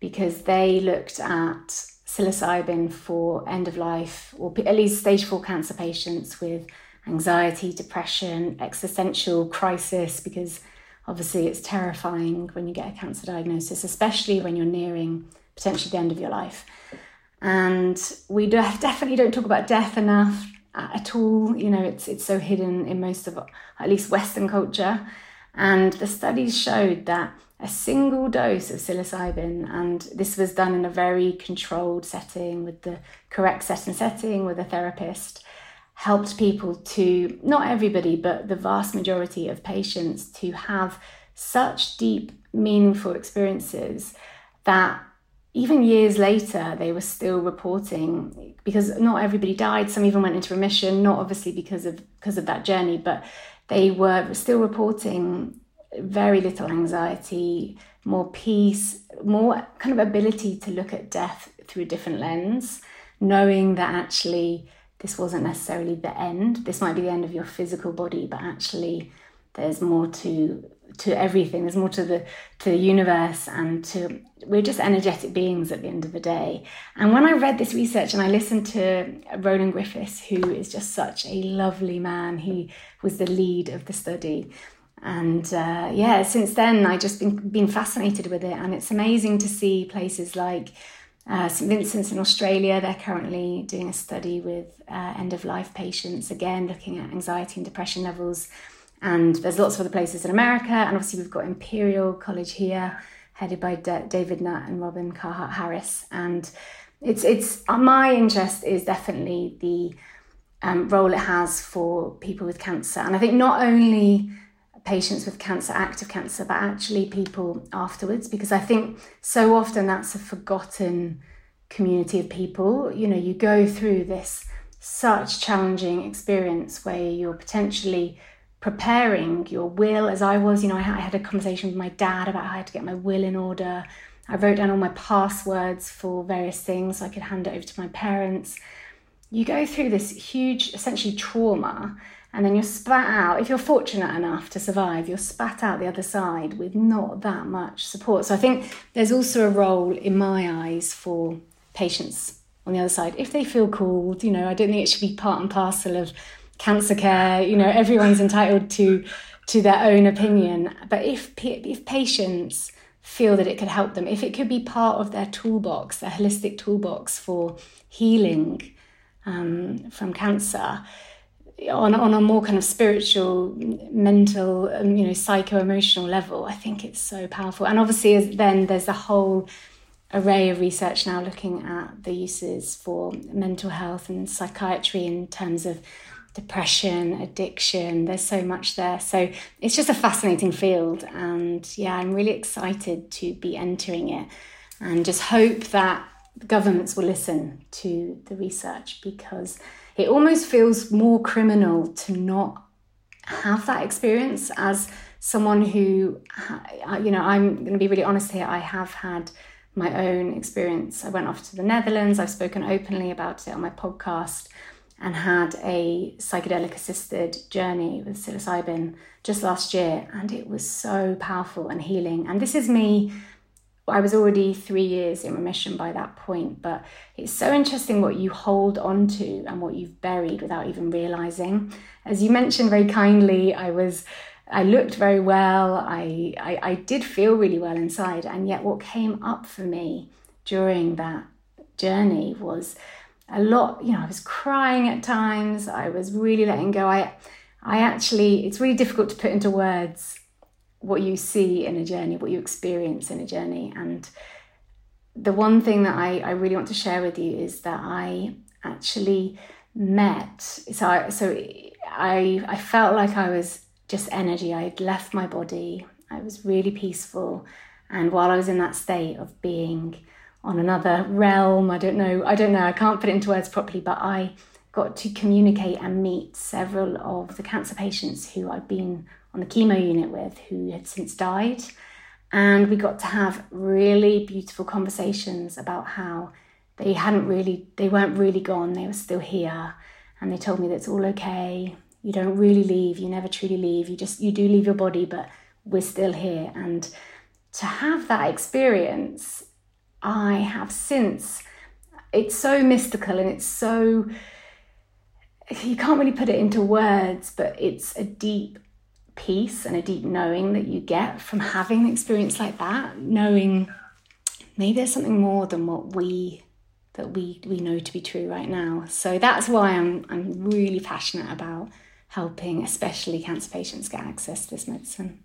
[0.01, 1.69] because they looked at
[2.07, 6.67] psilocybin for end of life or at least stage four cancer patients with
[7.07, 10.61] anxiety, depression, existential crisis, because
[11.07, 15.99] obviously it's terrifying when you get a cancer diagnosis, especially when you're nearing potentially the
[15.99, 16.65] end of your life.
[17.41, 21.57] And we definitely don't talk about death enough at all.
[21.57, 23.39] You know, it's it's so hidden in most of
[23.79, 25.07] at least Western culture.
[25.55, 30.85] And the studies showed that a single dose of psilocybin, and this was done in
[30.85, 32.99] a very controlled setting with the
[33.31, 35.44] correct set and setting with a therapist,
[35.95, 40.99] helped people to, not everybody, but the vast majority of patients to have
[41.35, 44.15] such deep, meaningful experiences
[44.65, 45.01] that
[45.57, 49.89] even years later, they were still reporting because not everybody died.
[49.89, 53.23] Some even went into remission, not obviously because of because of that journey, but
[53.69, 55.61] they were still reporting
[55.97, 61.87] very little anxiety, more peace, more kind of ability to look at death through a
[61.87, 62.83] different lens,
[63.21, 64.69] knowing that actually
[65.05, 66.65] this wasn't necessarily the end.
[66.65, 69.13] This might be the end of your physical body, but actually
[69.53, 70.65] there's more to
[70.97, 71.63] to everything.
[71.63, 72.25] There's more to the
[72.61, 76.65] to the universe and to we're just energetic beings at the end of the day.
[76.97, 80.95] And when I read this research and I listened to Roland Griffiths, who is just
[80.95, 82.73] such a lovely man, he
[83.03, 84.53] was the lead of the study.
[85.03, 89.37] And uh, yeah, since then I just been been fascinated with it, and it's amazing
[89.41, 90.71] to see places like
[91.29, 92.81] uh, St Vincent's in Australia.
[92.81, 97.55] They're currently doing a study with uh, end of life patients, again looking at anxiety
[97.57, 98.49] and depression levels
[99.05, 100.73] and there's lots of other places in America.
[100.73, 102.99] And obviously, we've got Imperial College here,
[103.35, 106.07] headed by D- David Nutt and Robin Carhart Harris.
[106.11, 106.51] And
[107.03, 109.95] it's, it's uh, my interest is definitely the
[110.67, 113.01] um, role it has for people with cancer.
[113.01, 114.31] And I think not only
[114.85, 120.15] patients with cancer, active cancer, but actually people afterwards, because I think so often that's
[120.15, 121.21] a forgotten
[121.71, 122.93] community of people.
[122.93, 124.45] You know, you go through this
[124.79, 128.19] such challenging experience where you're potentially
[128.61, 130.63] preparing your will as I was.
[130.63, 132.85] You know, I had a conversation with my dad about how I had to get
[132.85, 133.85] my will in order.
[134.29, 137.63] I wrote down all my passwords for various things so I could hand it over
[137.63, 138.59] to my parents.
[139.31, 141.97] You go through this huge, essentially, trauma,
[142.35, 143.41] and then you're spat out.
[143.41, 147.47] If you're fortunate enough to survive, you're spat out the other side with not that
[147.47, 148.25] much support.
[148.25, 151.39] So I think there's also a role, in my eyes, for
[151.75, 153.15] patients on the other side.
[153.17, 155.97] If they feel called, you know, I don't think it should be part and parcel
[155.97, 156.13] of
[156.59, 157.41] cancer care.
[157.41, 159.05] You know, everyone's entitled to
[159.47, 160.75] to their own opinion.
[160.89, 164.97] But if if patients feel that it could help them, if it could be part
[164.97, 167.57] of their toolbox, their holistic toolbox for
[167.89, 168.73] healing
[169.27, 170.83] um, from cancer,
[171.71, 173.55] on on a more kind of spiritual,
[173.91, 177.67] mental, um, you know, psycho emotional level, I think it's so powerful.
[177.67, 179.49] And obviously, then there's a whole
[180.13, 185.67] array of research now looking at the uses for mental health and psychiatry in terms
[185.67, 185.81] of
[186.35, 188.05] depression, addiction.
[188.05, 189.01] There's so much there.
[189.01, 191.05] So it's just a fascinating field.
[191.05, 194.29] And yeah, I'm really excited to be entering it
[194.81, 196.07] and just hope that
[196.47, 199.59] governments will listen to the research because
[199.97, 202.63] it almost feels more criminal to not
[203.25, 204.91] have that experience as
[205.21, 206.21] someone who,
[207.03, 208.47] you know, I'm going to be really honest here.
[208.47, 209.31] I have had
[209.75, 211.05] my own experience.
[211.05, 212.19] I went off to the Netherlands.
[212.19, 214.49] I've spoken openly about it on my podcast
[215.01, 221.17] and had a psychedelic assisted journey with psilocybin just last year, and it was so
[221.19, 222.27] powerful and healing.
[222.29, 223.13] And this is me.
[223.87, 226.85] I was already three years in remission by that point, but
[227.17, 231.73] it's so interesting what you hold on to and what you've buried without even realizing.
[232.07, 234.05] As you mentioned very kindly, I was
[234.51, 235.75] I looked very well.
[235.75, 240.09] I, I, I did feel really well inside, and yet what came up for me
[240.45, 241.25] during that
[241.77, 242.77] journey was
[243.29, 245.67] a lot, you know, I was crying at times.
[245.67, 246.87] I was really letting go.
[246.87, 247.15] I,
[247.63, 250.21] I actually, it's really difficult to put into words
[250.85, 253.73] what you see in a journey, what you experience in a journey.
[253.75, 254.09] And
[255.17, 258.35] the one thing that I, I really want to share with you is that I
[258.63, 259.39] actually
[259.75, 260.41] met.
[260.43, 261.31] So, I, so
[261.91, 264.53] I, I felt like I was just energy.
[264.53, 265.87] I had left my body.
[266.11, 267.47] I was really peaceful.
[267.89, 269.97] And while I was in that state of being
[270.45, 271.71] on another realm.
[271.71, 272.23] I don't know.
[272.25, 272.61] I don't know.
[272.61, 274.35] I can't put it into words properly, but I
[274.73, 279.47] got to communicate and meet several of the cancer patients who I'd been on the
[279.47, 281.63] chemo unit with who had since died.
[282.33, 286.33] And we got to have really beautiful conversations about how
[286.77, 289.75] they hadn't really, they weren't really gone, they were still here.
[290.21, 291.77] And they told me that it's all okay.
[292.03, 293.89] You don't really leave, you never truly leave.
[293.89, 295.29] You just, you do leave your body, but
[295.65, 296.51] we're still here.
[296.55, 296.89] And
[297.55, 299.45] to have that experience
[300.05, 301.43] I have since.
[302.13, 304.07] It's so mystical and it's so.
[305.63, 308.59] You can't really put it into words, but it's a deep
[309.17, 313.73] peace and a deep knowing that you get from having an experience like that, knowing
[314.57, 316.45] maybe there's something more than what we
[316.95, 318.85] that we we know to be true right now.
[318.89, 321.69] So that's why I'm I'm really passionate about
[322.09, 325.25] helping, especially cancer patients, get access to this medicine.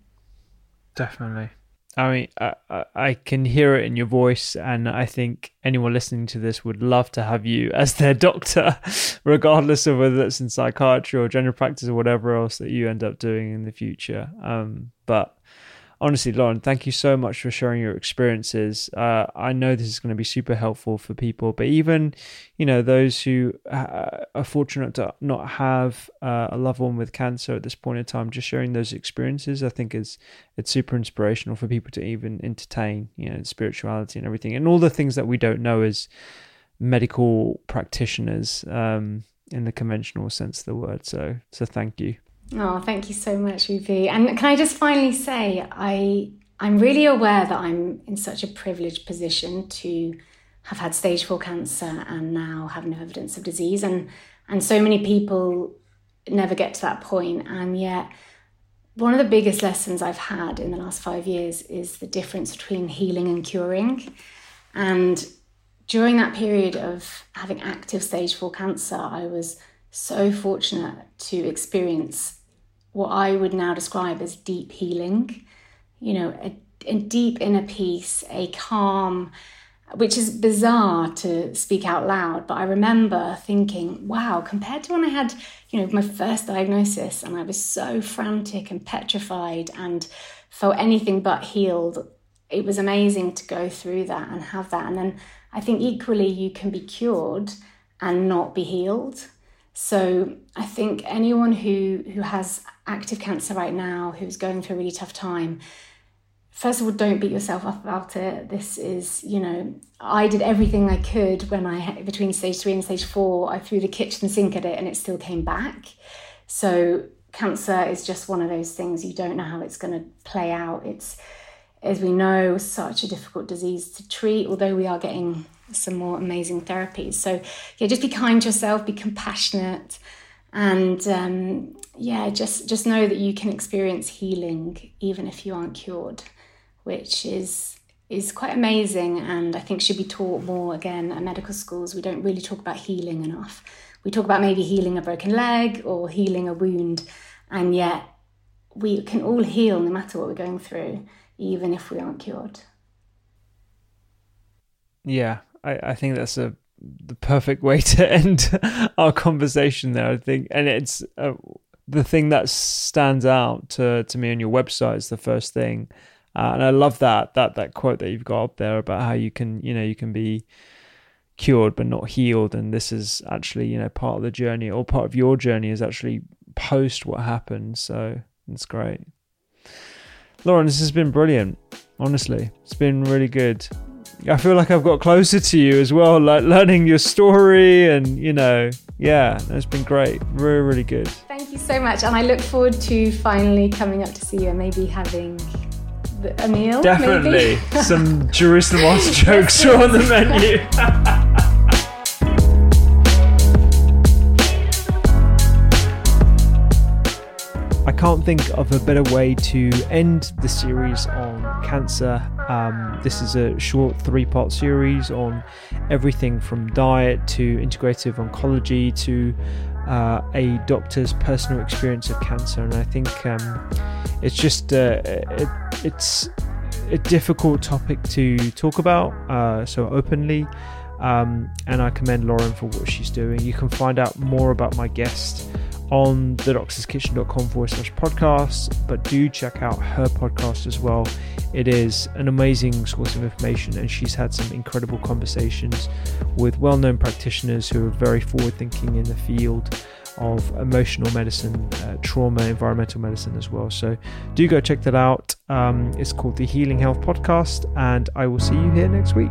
[0.94, 1.50] Definitely.
[1.96, 6.26] I mean, I, I can hear it in your voice, and I think anyone listening
[6.26, 8.78] to this would love to have you as their doctor,
[9.24, 13.02] regardless of whether it's in psychiatry or general practice or whatever else that you end
[13.02, 14.30] up doing in the future.
[14.42, 15.36] Um, but
[16.00, 18.88] honestly, Lauren, thank you so much for sharing your experiences.
[18.96, 22.14] Uh, I know this is going to be super helpful for people, but even,
[22.56, 27.12] you know, those who uh, are fortunate to not have uh, a loved one with
[27.12, 30.18] cancer at this point in time, just sharing those experiences, I think is
[30.56, 34.78] it's super inspirational for people to even entertain, you know, spirituality and everything, and all
[34.78, 36.08] the things that we don't know as
[36.78, 41.04] medical practitioners um, in the conventional sense of the word.
[41.04, 42.16] So, so thank you.
[42.54, 44.08] Oh, thank you so much, Rupy.
[44.08, 48.46] And can I just finally say, I I'm really aware that I'm in such a
[48.46, 50.18] privileged position to
[50.62, 54.08] have had stage four cancer and now have no evidence of disease, and
[54.48, 55.74] and so many people
[56.28, 57.44] never get to that point.
[57.44, 58.08] point, and yet.
[58.96, 62.54] One of the biggest lessons I've had in the last five years is the difference
[62.54, 64.12] between healing and curing.
[64.74, 65.24] And
[65.86, 69.58] during that period of having active stage four cancer, I was
[69.90, 72.39] so fortunate to experience
[72.92, 75.44] what I would now describe as deep healing,
[76.00, 76.56] you know, a,
[76.86, 79.32] a deep inner peace, a calm,
[79.94, 85.04] which is bizarre to speak out loud, but I remember thinking, wow, compared to when
[85.04, 85.34] I had,
[85.70, 90.06] you know, my first diagnosis and I was so frantic and petrified and
[90.48, 92.08] felt anything but healed,
[92.48, 94.86] it was amazing to go through that and have that.
[94.86, 95.20] And then
[95.52, 97.52] I think equally you can be cured
[98.00, 99.26] and not be healed.
[99.72, 104.78] So I think anyone who who has active cancer right now, who's going through a
[104.78, 105.60] really tough time,
[106.50, 108.48] first of all, don't beat yourself up about it.
[108.48, 112.84] This is, you know, I did everything I could when I between stage three and
[112.84, 113.52] stage four.
[113.52, 115.86] I threw the kitchen sink at it, and it still came back.
[116.46, 120.04] So cancer is just one of those things you don't know how it's going to
[120.24, 120.84] play out.
[120.84, 121.16] It's
[121.82, 126.16] as we know, such a difficult disease to treat, although we are getting some more
[126.16, 127.14] amazing therapies.
[127.14, 127.40] So,
[127.78, 129.98] yeah, just be kind to yourself, be compassionate,
[130.52, 135.74] and um, yeah, just just know that you can experience healing even if you aren't
[135.74, 136.22] cured,
[136.84, 137.78] which is
[138.08, 141.94] is quite amazing, and I think should be taught more again at medical schools.
[141.94, 143.62] We don't really talk about healing enough.
[144.02, 147.08] We talk about maybe healing a broken leg or healing a wound,
[147.50, 148.02] and yet
[148.74, 151.06] we can all heal no matter what we're going through,
[151.38, 152.60] even if we aren't cured.
[155.04, 158.58] Yeah, I, I think that's a the perfect way to end
[158.98, 160.10] our conversation there.
[160.10, 161.32] I think, and it's uh,
[161.86, 165.88] the thing that stands out to to me on your website is the first thing,
[166.36, 169.12] uh, and I love that that that quote that you've got up there about how
[169.12, 170.46] you can you know you can be
[171.36, 174.84] cured but not healed, and this is actually you know part of the journey or
[174.84, 176.22] part of your journey is actually
[176.54, 177.78] post what happened.
[177.78, 178.20] So
[178.50, 179.00] it's great.
[180.44, 181.58] Lauren, this has been brilliant.
[181.98, 183.66] Honestly, it's been really good.
[184.28, 188.18] I feel like I've got closer to you as well, like learning your story and,
[188.18, 190.20] you know, yeah, it's been great.
[190.32, 191.08] Really, really good.
[191.08, 192.04] Thank you so much.
[192.04, 195.40] And I look forward to finally coming up to see you and maybe having
[196.38, 196.82] a meal.
[196.82, 197.56] Definitely.
[197.82, 201.26] Some Jerusalem artichokes are on the menu.
[208.00, 212.14] can't think of a better way to end the series on cancer.
[212.48, 215.44] Um, this is a short three part series on
[215.90, 219.34] everything from diet to integrative oncology to
[219.86, 222.64] uh, a doctor's personal experience of cancer.
[222.64, 223.70] And I think um,
[224.22, 225.48] it's just uh, it,
[225.84, 226.30] it's
[226.90, 230.46] a difficult topic to talk about uh, so openly.
[231.00, 233.40] Um, and I commend Lauren for what she's doing.
[233.40, 235.50] You can find out more about my guest
[235.90, 241.06] on the thedoctorskitchen.com forward slash podcast, but do check out her podcast as well.
[241.52, 245.88] It is an amazing source of information, and she's had some incredible conversations
[246.36, 249.74] with well known practitioners who are very forward thinking in the field
[250.18, 253.70] of emotional medicine, uh, trauma, environmental medicine as well.
[253.70, 253.96] So
[254.34, 255.34] do go check that out.
[255.48, 259.30] Um, it's called the Healing Health Podcast, and I will see you here next week.